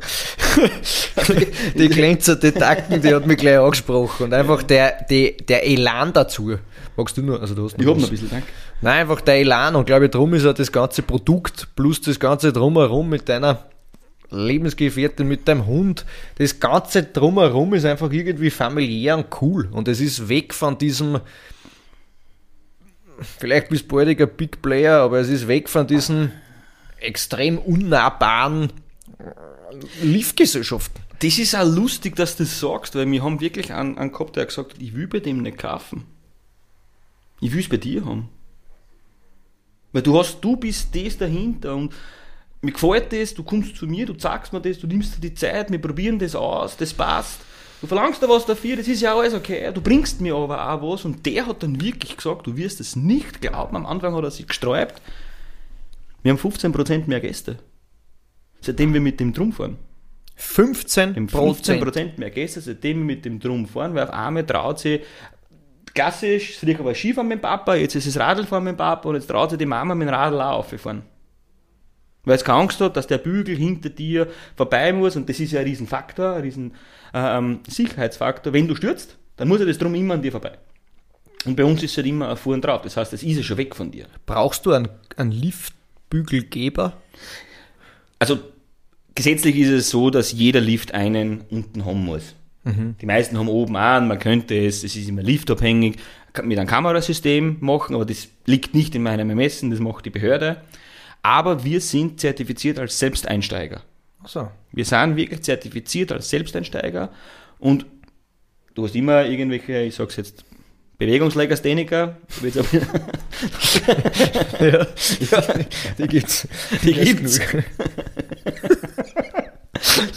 [1.75, 4.25] die glänzende Takten, die hat mich gleich angesprochen.
[4.25, 6.55] Und einfach der, die, der Elan dazu.
[6.95, 7.41] Magst du nur?
[7.41, 8.47] Also du hast ich habe noch ein bisschen, danke.
[8.81, 9.75] Nein, einfach der Elan.
[9.75, 13.65] Und glaube ich, darum ist auch das ganze Produkt plus das ganze Drumherum mit deiner
[14.29, 16.05] Lebensgefährtin, mit deinem Hund.
[16.35, 19.67] Das ganze Drumherum ist einfach irgendwie familiär und cool.
[19.71, 21.19] Und es ist weg von diesem,
[23.39, 26.31] vielleicht bist du baldiger Big Player, aber es ist weg von diesen
[26.99, 28.73] extrem unnahbaren
[30.01, 31.01] Liftgesellschaften.
[31.19, 34.35] Das ist auch lustig, dass du das sagst, weil wir haben wirklich einen, einen gehabt,
[34.35, 36.05] der hat gesagt, ich will bei dem nicht kaufen.
[37.39, 38.29] Ich will es bei dir haben.
[39.91, 41.93] Weil du hast, du bist das dahinter und
[42.61, 45.33] mir gefällt das, du kommst zu mir, du zeigst mir das, du nimmst dir die
[45.33, 47.39] Zeit, wir probieren das aus, das passt.
[47.81, 50.81] Du verlangst da was dafür, das ist ja alles okay, du bringst mir aber auch
[50.81, 54.23] was und der hat dann wirklich gesagt, du wirst es nicht glauben, am Anfang hat
[54.23, 54.99] er sich gesträubt,
[56.23, 57.59] wir haben 15% mehr Gäste,
[58.61, 59.77] seitdem wir mit dem Drum fahren.
[60.35, 64.45] 15 Wir haben 15% mehr Gäste, seitdem wir mit dem Drum fahren, weil auf einmal
[64.45, 65.01] traut sich,
[65.97, 69.15] klassisch, früher war Skifahren mit dem Papa, jetzt ist es Radlfahren mit dem Papa und
[69.15, 71.01] jetzt traut sich die Mama mit dem Radl auch aufzufahren.
[72.23, 75.53] Weil es keine Angst hat, dass der Bügel hinter dir vorbei muss und das ist
[75.53, 76.75] ja ein riesen Faktor, ein riesen
[77.13, 78.53] ähm, Sicherheitsfaktor.
[78.53, 80.59] Wenn du stürzt, dann muss ja das Drum immer an dir vorbei.
[81.45, 83.43] Und bei uns ist es halt immer ein Fuhren drauf, das heißt, es ist ja
[83.43, 84.05] schon weg von dir.
[84.27, 86.93] Brauchst du einen, einen Liftbügelgeber?
[88.19, 88.39] Also
[89.15, 92.35] gesetzlich ist es so, dass jeder Lift einen unten haben muss.
[93.01, 95.97] Die meisten haben oben an, man könnte es, es ist immer liftabhängig,
[96.43, 100.61] mit einem Kamerasystem machen, aber das liegt nicht in meinem Ermessen, das macht die Behörde.
[101.23, 103.81] Aber wir sind zertifiziert als Selbsteinsteiger.
[104.23, 104.49] Achso.
[104.71, 107.09] Wir sind wirklich zertifiziert als Selbsteinsteiger
[107.59, 107.85] und
[108.75, 110.43] du hast immer irgendwelche, ich sag's jetzt,
[110.99, 112.77] Bewegungslegastheniker, aber-
[114.65, 114.87] Ja,
[115.97, 116.47] die gibt's.
[116.83, 117.39] Die gibt's.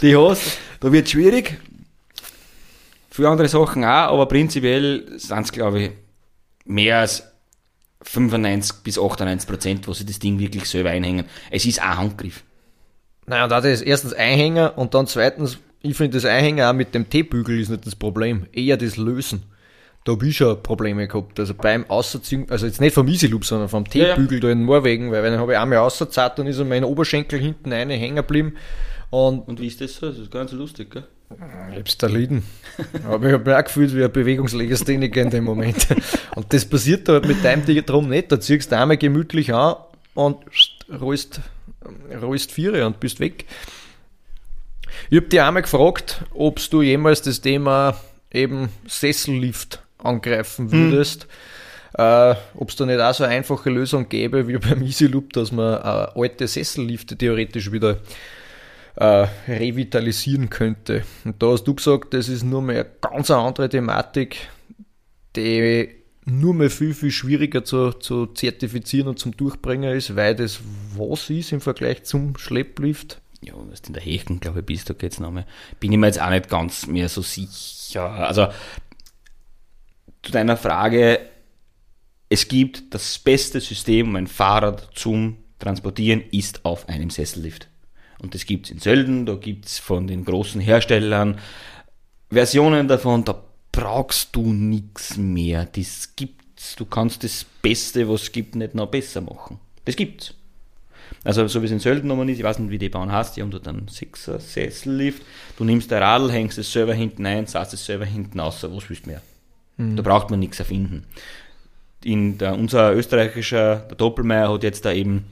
[0.03, 1.59] die hast, da wird schwierig.
[3.11, 5.91] Für andere Sachen auch, aber prinzipiell sind es, glaube ich,
[6.65, 7.25] mehr als
[8.03, 11.27] 95 bis 98 Prozent, wo sie das Ding wirklich selber einhängen.
[11.51, 12.45] Es ist ein Handgriff.
[13.27, 17.09] Naja, da ist erstens Einhänger und dann zweitens, ich finde das Einhänger auch mit dem
[17.09, 19.45] T-Bügel ist nicht das Problem, eher das Lösen.
[20.05, 21.39] Da habe ich schon Probleme gehabt.
[21.39, 24.15] Also beim Ausziehen, also jetzt nicht vom Easy Loop, sondern vom Ja, ja.
[24.15, 27.39] T-Bügel da in Norwegen, weil dann habe ich einmal ausgezahlt und ist an meinen Oberschenkel
[27.39, 28.57] hinten eine hängen geblieben.
[29.11, 30.09] Und Und wie ist das so?
[30.09, 31.05] Das ist ganz lustig, gell?
[31.73, 32.43] ich hab's da liegen.
[33.05, 35.87] Aber ich habe mich auch gefühlt wie ein Bewegungslegastheniker in dem Moment.
[36.35, 38.33] Und das passiert da halt mit deinem Ding drum nicht.
[38.33, 39.77] Da ziehst du einmal gemütlich an
[40.15, 40.39] und
[41.01, 41.41] rollst
[42.21, 43.47] rollst Viere und bist weg.
[45.09, 47.97] Ich habe dich einmal gefragt, ob du jemals das Thema
[48.33, 51.27] eben Sessellift angreifen würdest.
[51.97, 52.31] Hm.
[52.33, 55.33] Äh, ob es da nicht auch so eine einfache Lösung gäbe wie beim Easy Loop,
[55.33, 57.99] dass man äh, alte Sessellifte theoretisch wieder
[58.97, 61.05] äh, revitalisieren könnte.
[61.25, 64.49] Und da hast du gesagt, das ist nur mehr eine ganz andere Thematik,
[65.37, 70.61] die nur mehr viel, viel schwieriger zu, zu zertifizieren und zum Durchbringen ist, weil das
[70.97, 73.21] was ist im Vergleich zum Schlepplift?
[73.43, 75.47] Ja, du in der Hechten, glaube ich, bist, da geht's noch mehr.
[75.81, 78.11] Bin ich mir jetzt auch nicht ganz mehr so sicher.
[78.11, 78.49] Also,
[80.23, 81.21] zu deiner Frage,
[82.29, 87.70] es gibt das beste System, um ein Fahrrad zum Transportieren, ist auf einem Sessellift.
[88.23, 91.39] Und das gibt es in Sölden, da gibt es von den großen Herstellern
[92.31, 93.43] Versionen davon, da
[93.73, 95.67] brauchst du nichts mehr.
[95.67, 96.77] Das gibt's.
[96.77, 99.59] Du kannst das Beste, was es gibt, nicht noch besser machen.
[99.85, 100.35] Das gibt's.
[101.25, 103.37] Also so wie es in Sölden nochmal ist, ich weiß nicht, wie die bauen hast,
[103.37, 105.23] die haben dort einen Sechser Sessellift.
[105.57, 108.89] Du nimmst dein Radl, hängst es selber hinten ein, sagst es selber hinten aus, was
[108.89, 109.23] willst du mehr?
[109.77, 109.97] Mhm.
[109.97, 111.05] Da braucht man nichts erfinden
[112.05, 115.27] in der, unser österreichischer, der Doppelmeier hat jetzt da eben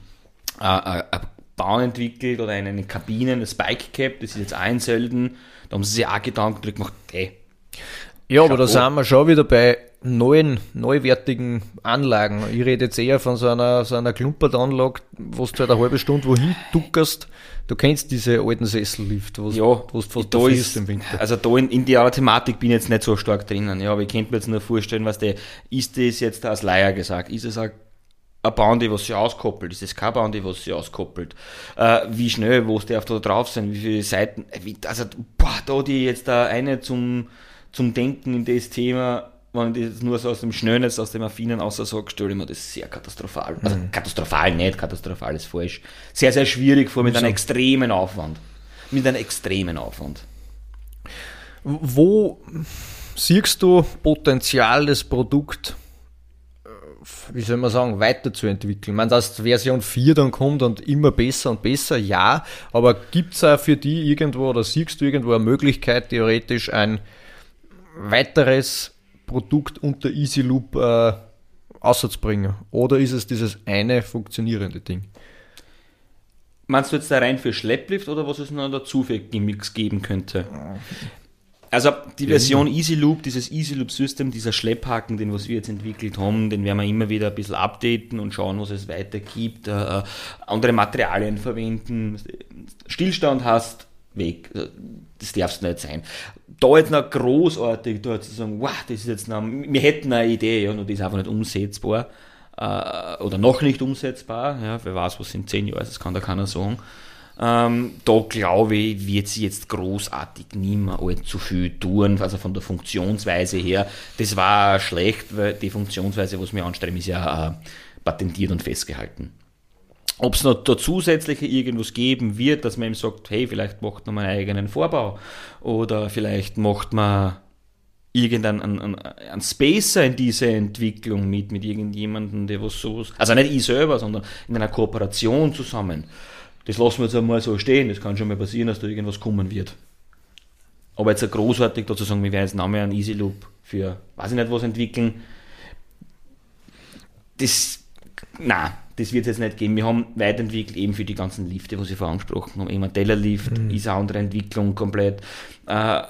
[0.61, 0.65] äh,
[0.99, 1.21] äh, ein
[1.59, 5.35] Bahn entwickelt oder eine, Kabine, eine Spike Cap, das ist jetzt auch in Selden.
[5.67, 7.33] Da haben sie sich auch Gedanken drüber gemacht, hey.
[8.29, 12.43] Ja, aber da sind wir schon wieder bei neuen, neuwertigen Anlagen.
[12.53, 15.99] Ich rede jetzt eher von so einer, so einer Klumpertanlage, wo du halt eine halbe
[15.99, 17.27] Stunde wohin duckerst.
[17.67, 21.19] Du kennst diese alten Sessellift, wo ja, du fast da ist, im Winter.
[21.19, 23.81] Also da in, in der Thematik bin ich jetzt nicht so stark drinnen.
[23.81, 25.35] Ja, aber ich könnte mir jetzt nur vorstellen, was der,
[25.69, 27.29] ist das jetzt als Leier gesagt?
[27.31, 27.71] Ist es ein
[28.41, 29.71] eine Bounty, was sie auskoppelt?
[29.71, 31.35] Ist es keine Bounty, was sie auskoppelt?
[31.75, 33.71] Äh, wie schnell, wo darf da drauf sein?
[33.73, 34.45] Wie viele Seiten?
[34.61, 35.05] Wie, also,
[35.37, 37.27] boah, da die jetzt da eine zum,
[37.71, 41.23] zum Denken in das Thema wenn ich das nur so aus dem Schnönes, aus dem
[41.23, 43.57] Affinen außer sage, stelle ich mir das sehr katastrophal.
[43.63, 43.91] Also mhm.
[43.91, 45.81] katastrophal nicht, katastrophal ist falsch.
[46.13, 48.37] Sehr, sehr schwierig vor mit einem extremen Aufwand.
[48.91, 50.23] Mit einem extremen Aufwand.
[51.63, 52.39] Wo
[53.15, 55.88] siehst du Potenzial des Produkt, äh,
[57.33, 58.93] wie soll man sagen, weiterzuentwickeln?
[58.93, 63.33] Ich meine, dass Version 4 dann kommt und immer besser und besser, ja, aber gibt
[63.33, 66.99] es auch für die irgendwo oder siehst du irgendwo eine Möglichkeit, theoretisch ein
[67.95, 68.95] weiteres
[69.25, 71.13] Produkt unter Easy Loop äh,
[71.79, 72.55] auszubringen?
[72.71, 75.03] Oder ist es dieses eine funktionierende Ding?
[76.67, 80.03] Meinst du jetzt da rein für Schlepplift oder was es noch dazu für Gimmicks geben
[80.03, 80.45] könnte?
[81.71, 85.69] Also die Version Easy Loop, dieses Easy Loop System, dieser Schlepphaken, den was wir jetzt
[85.69, 89.19] entwickelt haben, den werden wir immer wieder ein bisschen updaten und schauen, was es weiter
[89.19, 90.01] gibt, äh,
[90.47, 92.19] andere Materialien verwenden,
[92.87, 94.49] Stillstand hast, weg.
[95.19, 96.03] Das darf es nicht sein
[96.59, 100.31] da jetzt noch großartig da zu sagen, wow, das ist jetzt noch, wir hätten eine
[100.31, 102.07] Idee, ja, nur die ist einfach nicht umsetzbar
[102.57, 106.13] äh, oder noch nicht umsetzbar, ja, wer weiß, was in zehn Jahren ist, das kann
[106.13, 106.77] da keiner sagen.
[107.41, 112.53] Ähm, da glaube ich, wird sie jetzt großartig nicht mehr allzu viel tun, also von
[112.53, 113.87] der Funktionsweise her.
[114.17, 117.51] Das war schlecht, weil die Funktionsweise, was wir anstreben, ist ja äh,
[118.03, 119.31] patentiert und festgehalten.
[120.17, 124.05] Ob es noch da zusätzliche irgendwas geben wird, dass man ihm sagt, hey, vielleicht macht
[124.07, 125.17] man einen eigenen Vorbau
[125.61, 127.37] oder vielleicht macht man
[128.11, 133.51] irgendeinen einen, einen Spacer in diese Entwicklung mit, mit irgendjemandem, der was so, also nicht
[133.51, 136.05] ich selber, sondern in einer Kooperation zusammen.
[136.69, 139.19] Das lassen wir jetzt einmal so stehen, das kann schon mal passieren, dass da irgendwas
[139.19, 139.73] kommen wird.
[140.95, 144.37] Aber jetzt großartig dazu sagen, wir werden jetzt nachher einen Easy Loop für, weiß ich
[144.37, 145.15] nicht was entwickeln,
[147.37, 147.79] das,
[148.37, 149.77] nein, das wird es jetzt nicht geben.
[149.77, 152.71] Wir haben weiterentwickelt eben für die ganzen Lifte, was ich vorher angesprochen habe.
[152.71, 153.71] Ein Tellerlift mhm.
[153.71, 155.21] ist eine andere Entwicklung komplett.
[155.65, 156.01] Äh,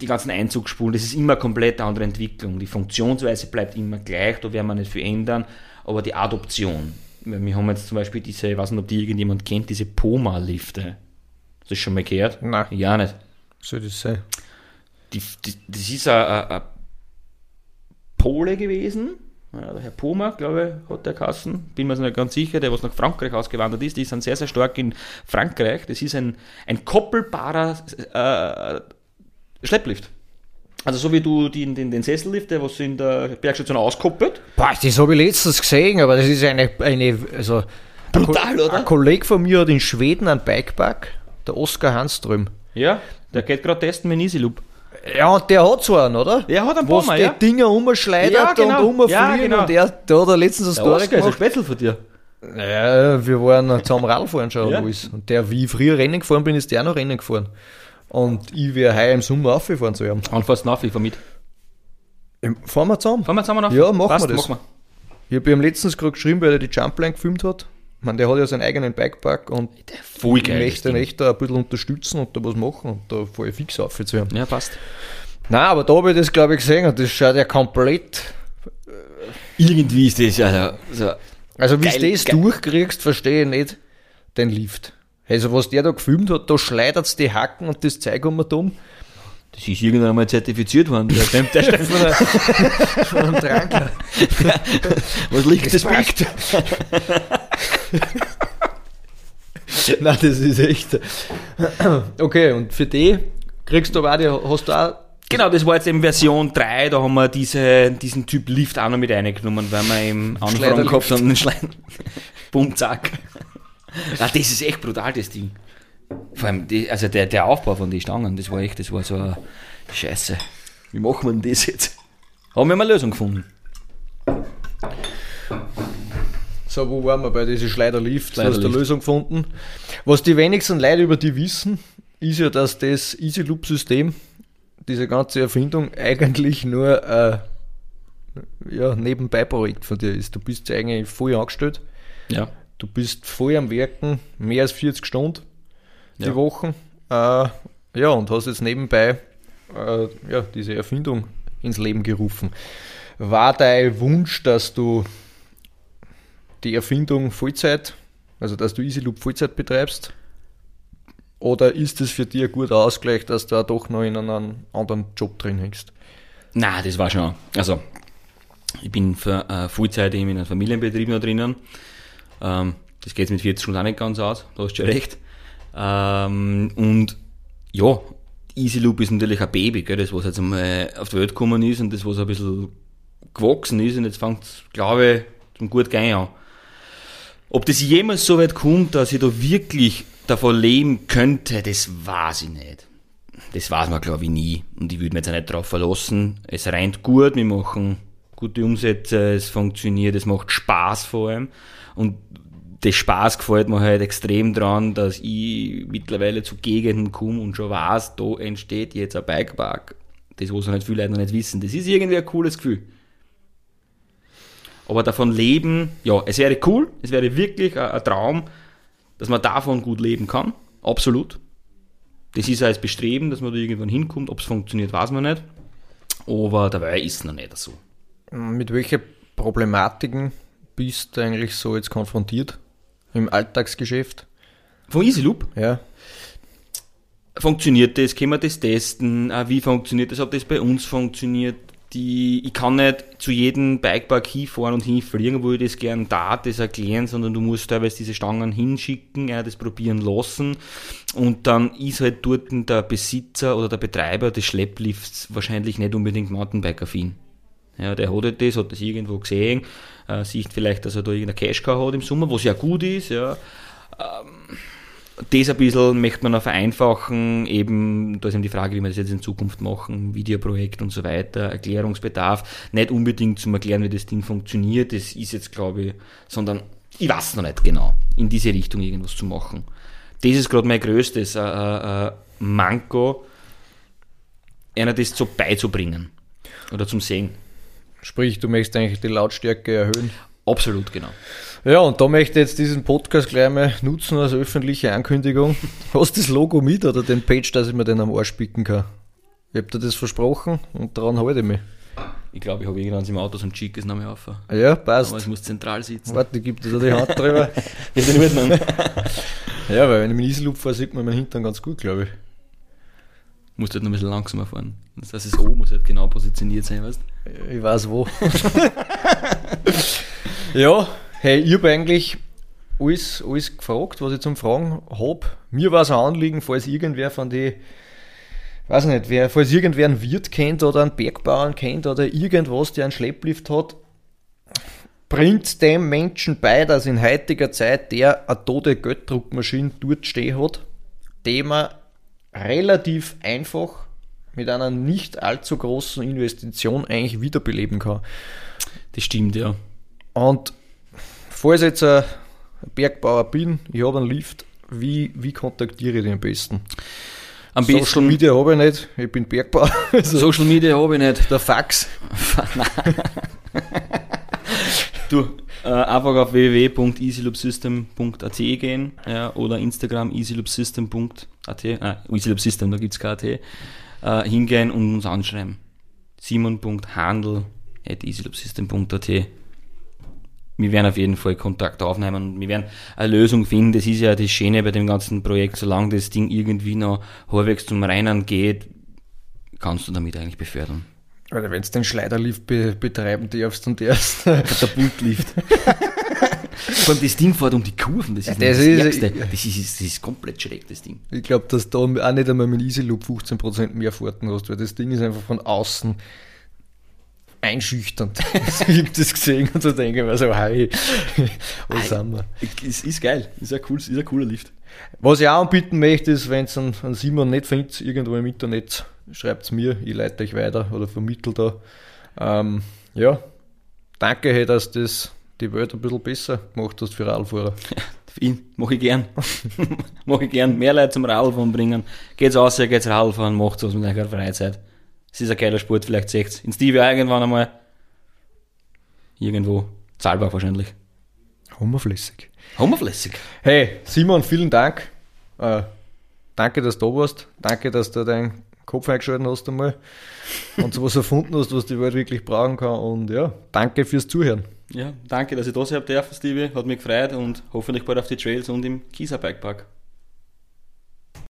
[0.00, 2.58] die ganzen Einzugsspulen, das ist immer eine komplett andere Entwicklung.
[2.58, 5.44] Die Funktionsweise bleibt immer gleich, da werden wir nicht viel ändern,
[5.84, 6.94] aber die Adoption.
[7.26, 10.96] Wir haben jetzt zum Beispiel diese, ich weiß nicht, ob die irgendjemand kennt, diese Poma-Lifte.
[11.60, 12.40] Hast du das schon mal gehört?
[12.40, 12.66] Nein.
[12.70, 13.16] Ja, nicht.
[13.60, 14.22] Soll das sein?
[15.12, 16.62] Die, die, das ist eine
[18.16, 19.16] Pole gewesen,
[19.52, 22.72] ja, der Herr Puma, glaube ich, hat der Kassen, bin mir nicht ganz sicher, der
[22.72, 25.86] was nach Frankreich ausgewandert ist, die sind sehr, sehr stark in Frankreich.
[25.86, 27.76] Das ist ein, ein koppelbarer
[28.12, 28.80] äh,
[29.66, 30.10] Schlepplift.
[30.86, 34.40] Also so wie du den, den, den Sessellift, der was in der Bergstation auskoppelt.
[34.54, 37.64] Boah, das habe ich letztens gesehen, aber das ist eine, eine also
[38.12, 38.74] Brutal, oder?
[38.74, 41.08] Ein Kollege von mir hat in Schweden einen Bikepark,
[41.46, 42.46] der Oskar Hanström.
[42.74, 43.00] Ja,
[43.34, 44.62] der geht gerade testen mit Easyloop.
[45.18, 46.42] Ja, und der hat so einen, oder?
[46.42, 47.30] Der hat einen Wo die ja.
[47.30, 48.86] Dinger umschleudert ja, genau.
[48.86, 49.60] und umfliegen ja, genau.
[49.60, 51.12] und der, der hat letztens eine Story gemacht.
[51.12, 51.96] ist ein Spätzl von dir.
[52.56, 54.78] Ja, wir waren zusammen Radfahren schon ja.
[54.78, 55.10] alles.
[55.12, 57.48] Und der, wie ich früher Rennen gefahren bin, ist der noch Rennen gefahren.
[58.16, 60.22] Und ich wäre heuer im Sommer aufgefahren zu ihm.
[60.30, 61.18] Und fährst du nach, ich fahr mit.
[62.64, 63.24] Fahren wir zusammen?
[63.24, 63.72] Fahren wir zusammen nach?
[63.72, 64.48] Ja, machen Passt, wir das.
[64.48, 64.56] Mach
[65.28, 67.66] ich habe ihm letztens gerade geschrieben, weil er die Jumpline gefilmt hat.
[68.00, 69.68] Man, der hat ja seinen eigenen Bikepark und
[70.02, 70.56] voll geil.
[70.56, 73.78] ich möchte ihn echt ein bisschen unterstützen und da was machen und da voll fix
[73.80, 74.34] auf zu haben.
[74.34, 74.78] Ja, passt.
[75.50, 78.22] Nein, aber da habe ich das, glaube ich, gesehen und das schaut ja komplett.
[79.58, 81.10] Irgendwie ist das ja so.
[81.58, 82.40] Also, wie Geil, du das geil.
[82.40, 83.76] durchkriegst, verstehe ich nicht
[84.38, 84.94] den Lift.
[85.28, 88.52] Also, was der da gefilmt hat, da schleudert die Hacken und das Zeug um und
[88.52, 88.72] um.
[89.52, 91.08] Das ist irgendwann einmal zertifiziert worden.
[91.08, 91.86] Der stimmt, der stimmt.
[91.86, 92.14] Von, einer,
[93.06, 93.90] von einem Trankler.
[95.30, 96.26] Was liegt das Respekt.
[100.00, 101.00] Nein, das ist echt.
[102.18, 103.18] Okay, und für die
[103.64, 104.94] kriegst du aber auch, die, hast du auch.
[105.28, 108.88] Genau, das war jetzt eben Version 3, da haben wir diese, diesen Typ Lift auch
[108.88, 111.70] noch mit reingenommen, weil wir im Anfang gehabt haben, den Schlein.
[112.52, 113.10] Bumm, zack.
[114.18, 115.50] Ja, das ist echt brutal, das Ding.
[116.34, 119.02] Vor allem, die, also der, der Aufbau von den Stangen, das war echt, das war
[119.02, 119.36] so eine
[119.92, 120.36] Scheiße.
[120.92, 121.96] Wie machen wir denn das jetzt?
[122.54, 123.44] Haben wir mal eine Lösung gefunden.
[126.68, 128.36] So, wo waren wir bei diesem Schleiderlift?
[128.36, 128.68] Du hast eine.
[128.68, 129.46] Lösung gefunden.
[130.04, 131.78] Was die wenigsten Leute über die wissen,
[132.20, 134.14] ist ja, dass das Easy Loop System,
[134.86, 137.38] diese ganze Erfindung, eigentlich nur äh,
[138.70, 140.34] ja, Nebenbei-Projekt von dir ist.
[140.34, 141.80] Du bist ja eigentlich voll angestellt.
[142.28, 142.48] Ja.
[142.78, 145.40] Du bist voll am Werken, mehr als 40 Stunden
[146.18, 146.34] die Ja.
[146.34, 146.74] Woche.
[147.10, 147.48] Äh,
[147.98, 149.18] ja, und hast jetzt nebenbei
[149.74, 151.26] äh, ja, diese Erfindung
[151.62, 152.50] ins Leben gerufen.
[153.18, 155.04] War dein Wunsch, dass du
[156.64, 157.94] die Erfindung Vollzeit,
[158.40, 160.12] also dass du EasyLoop Vollzeit betreibst?
[161.38, 164.56] Oder ist es für dich ein guter Ausgleich, dass du auch doch noch in einem
[164.72, 165.92] anderen Job drin hängst?
[166.54, 167.34] Na, das war schon.
[167.56, 167.80] Also,
[168.82, 171.56] ich bin für äh, Vollzeit eben in einem Familienbetrieb noch drinnen.
[172.40, 175.18] Ähm, das geht mit 40 Stunden auch nicht ganz aus, da hast du schon recht.
[175.74, 177.16] Ähm, und
[177.72, 178.00] ja,
[178.54, 181.62] Easy Loop ist natürlich ein Baby, gell, das was jetzt einmal auf die Welt gekommen
[181.62, 182.68] ist und das was ein bisschen
[183.34, 186.28] gewachsen ist und jetzt fängt es, glaube ich, zum gut gehen an.
[187.50, 192.42] Ob das jemals so weit kommt, dass ich da wirklich davon leben könnte, das weiß
[192.42, 192.86] ich nicht.
[193.52, 194.64] Das weiß man, glaube ich, nie.
[194.78, 196.40] Und ich würde mich jetzt auch nicht darauf verlassen.
[196.46, 197.98] Es rennt gut, wir machen
[198.34, 201.48] gute Umsätze, es funktioniert, es macht Spaß vor allem.
[201.96, 202.14] Und
[202.84, 207.70] der Spaß gefällt mir halt extrem dran, dass ich mittlerweile zu Gegenden komme und schon
[207.70, 209.96] weiß, da entsteht jetzt ein Bikepark.
[210.36, 211.60] Das, was nicht viele Leute noch nicht wissen.
[211.60, 212.82] Das ist irgendwie ein cooles Gefühl.
[214.88, 218.44] Aber davon leben, ja, es wäre cool, es wäre wirklich ein, ein Traum,
[219.18, 220.52] dass man davon gut leben kann.
[220.82, 221.40] Absolut.
[222.34, 224.30] Das ist auch das Bestreben, dass man da irgendwann hinkommt.
[224.30, 225.42] Ob es funktioniert, weiß man nicht.
[226.26, 227.72] Aber dabei ist es noch nicht so.
[228.30, 229.00] Mit welchen
[229.34, 230.32] Problematiken
[230.76, 232.58] bist du eigentlich so jetzt konfrontiert
[233.14, 234.26] im Alltagsgeschäft?
[234.88, 235.80] Von Easy Loop Ja.
[237.38, 241.56] funktioniert das, können wir das testen, Auch wie funktioniert das, ob das bei uns funktioniert.
[241.92, 246.36] Die, ich kann nicht zu jedem Bikepark hinfahren und hinfliegen, wo ich das gern da,
[246.36, 250.56] das erklären, sondern du musst teilweise diese Stangen hinschicken, ja, das probieren lassen
[251.14, 256.30] und dann ist halt dort der Besitzer oder der Betreiber des Schlepplifts wahrscheinlich nicht unbedingt
[256.30, 257.14] Mountainbike-affin.
[257.78, 259.62] Ja, der hat halt das, hat das irgendwo gesehen,
[260.08, 263.10] äh, sieht vielleicht, dass er da irgendeine Cashcar hat im Sommer, was ja gut ist,
[263.10, 263.36] ja
[265.30, 268.88] das ein bisschen möchte man noch vereinfachen, eben, da ist eben die Frage, wie wir
[268.88, 273.88] das jetzt in Zukunft machen, Videoprojekt und so weiter, Erklärungsbedarf, nicht unbedingt zum Erklären, wie
[273.88, 275.94] das Ding funktioniert, das ist jetzt, glaube ich,
[276.28, 276.62] sondern
[276.98, 279.64] ich weiß noch nicht genau, in diese Richtung irgendwas zu machen.
[280.22, 283.24] Das ist gerade mein größtes äh, äh, äh, Manko,
[284.76, 286.10] einer das so beizubringen
[286.72, 287.30] oder zum Sehen.
[288.06, 290.10] Sprich, du möchtest eigentlich die Lautstärke erhöhen.
[290.46, 291.08] Absolut, genau.
[291.64, 295.56] Ja, und da möchte ich jetzt diesen Podcast gleich mal nutzen als öffentliche Ankündigung.
[295.92, 298.62] Hast du das Logo mit oder den Page, dass ich mir den am Arsch picken
[298.62, 298.84] kann?
[299.52, 301.58] Ich hab dir das versprochen und daran halte ich mich.
[302.30, 304.30] Ich glaube, ich habe irgendwann im Auto so ein schickes Name auf.
[304.52, 305.10] Ja, passt.
[305.10, 306.14] Aber es muss zentral sitzen.
[306.14, 307.50] Warte, gebe dir da die Hand drüber.
[309.68, 312.08] Ja, weil wenn ich mit Easyloop fahre, sieht man meinen Hintern ganz gut, glaube ich.
[313.56, 314.74] Musst halt noch ein bisschen langsamer fahren.
[314.96, 317.00] Das heißt, das O muss halt genau positioniert sein, weißt
[317.50, 318.06] Ich weiß wo.
[320.54, 320.88] ja,
[321.20, 322.18] hey, ich habe eigentlich
[322.78, 325.20] alles, alles gefragt, was ich zum Fragen habe.
[325.50, 327.54] Mir war es ein Anliegen, falls irgendwer von die,
[328.68, 332.72] weiß ich nicht, wer, falls irgendwer einen Wirt kennt oder einen Bergbauern kennt oder irgendwas,
[332.72, 333.76] der einen Schlepplift hat,
[335.08, 340.64] bringt dem Menschen bei, dass in heutiger Zeit der eine tote Gelddruckmaschine dort stehen hat,
[341.24, 341.68] die man
[342.36, 343.86] relativ einfach
[344.34, 348.00] mit einer nicht allzu großen Investition eigentlich wiederbeleben kann.
[348.92, 349.54] Das stimmt, ja.
[350.12, 350.52] Und
[351.30, 352.04] falls jetzt ein
[352.74, 356.60] Bergbauer bin, ich habe einen Lift, wie, wie kontaktiere ich den am besten?
[357.54, 359.70] Am Social besten Media habe ich nicht, ich bin Bergbauer.
[359.92, 361.30] Also Social Media habe ich nicht.
[361.30, 361.88] der Fax.
[365.08, 365.28] Du,
[365.64, 373.38] äh, einfach auf www.easyloopsystem.at gehen ja, oder Instagram easyloopsystem.at, äh, easyloopsystem, da gibt es KT,
[374.02, 375.58] äh, hingehen und uns anschreiben.
[376.20, 377.44] simon.handel
[377.88, 379.28] at easyloopsystem.at
[380.58, 382.64] wir werden auf jeden Fall Kontakt aufnehmen und wir werden
[382.96, 383.72] eine Lösung finden.
[383.72, 385.56] Das ist ja das Schöne bei dem ganzen Projekt.
[385.56, 388.66] Solange das Ding irgendwie noch halbwegs zum Reinen geht,
[389.58, 390.86] kannst du damit eigentlich befördern.
[391.32, 394.24] Oder wenn du den Schleiderlift be betreiben darfst und erst.
[394.24, 395.26] Katapultlift.
[396.58, 399.10] Vor allem das Ding fährt um die Kurven, das ist Ja, das das, ist- Ärgste.
[399.30, 401.00] Das ist, das ist komplett schräg, das Ding.
[401.10, 404.48] Ich glaube, dass du da auch nicht einmal mit Easy Loop 15% mehr Fahrten hast,
[404.48, 405.94] weil das Ding ist einfach von außen
[407.40, 408.18] einschüchternd.
[408.68, 410.70] ich habe das gesehen und so denke ich mir so, hey,
[411.68, 412.24] wo sind wir?
[412.66, 414.52] Es ist geil, ist ein, cool, ist ein cooler Lift.
[415.00, 418.26] Was ich auch anbieten möchte, ist, wenn es einen, einen Simon nicht findet, irgendwo im
[418.26, 421.54] Internet, schreibt es mir, ich leite euch weiter oder vermittle da.
[422.18, 422.62] Ähm,
[422.94, 423.18] ja,
[423.98, 427.52] danke, hey, dass das die Welt ein bisschen besser gemacht hast für Radfahrer.
[428.06, 429.06] Für ihn, mach ich gern.
[430.06, 430.58] mach ich gern.
[430.58, 431.84] Mehr Leute zum Radfahren bringen.
[432.16, 434.58] Geht's aus, geht's Radfahren, macht's was mit eurer Freizeit.
[435.12, 436.40] Es ist ein geiler Sport, vielleicht seht's.
[436.40, 437.50] In Stevie auch irgendwann einmal.
[439.18, 439.68] Irgendwo.
[439.98, 440.74] Zahlbar wahrscheinlich.
[441.58, 442.30] Hummerflüssig.
[442.58, 443.12] Hammerflässig.
[443.42, 444.90] Hey, Simon, vielen Dank.
[445.38, 445.62] Äh,
[446.34, 447.28] danke, dass du da warst.
[447.38, 449.76] Danke, dass du deinen Kopf eingeschaltet hast einmal
[450.56, 452.78] und sowas erfunden hast, was die Welt wirklich brauchen kann.
[452.78, 454.44] Und ja, danke fürs Zuhören.
[454.72, 456.50] Ja, danke, dass ich da sein darf, Stevie.
[456.52, 459.66] Hat mich gefreut und hoffentlich bald auf die Trails und im Kieser Bikepark.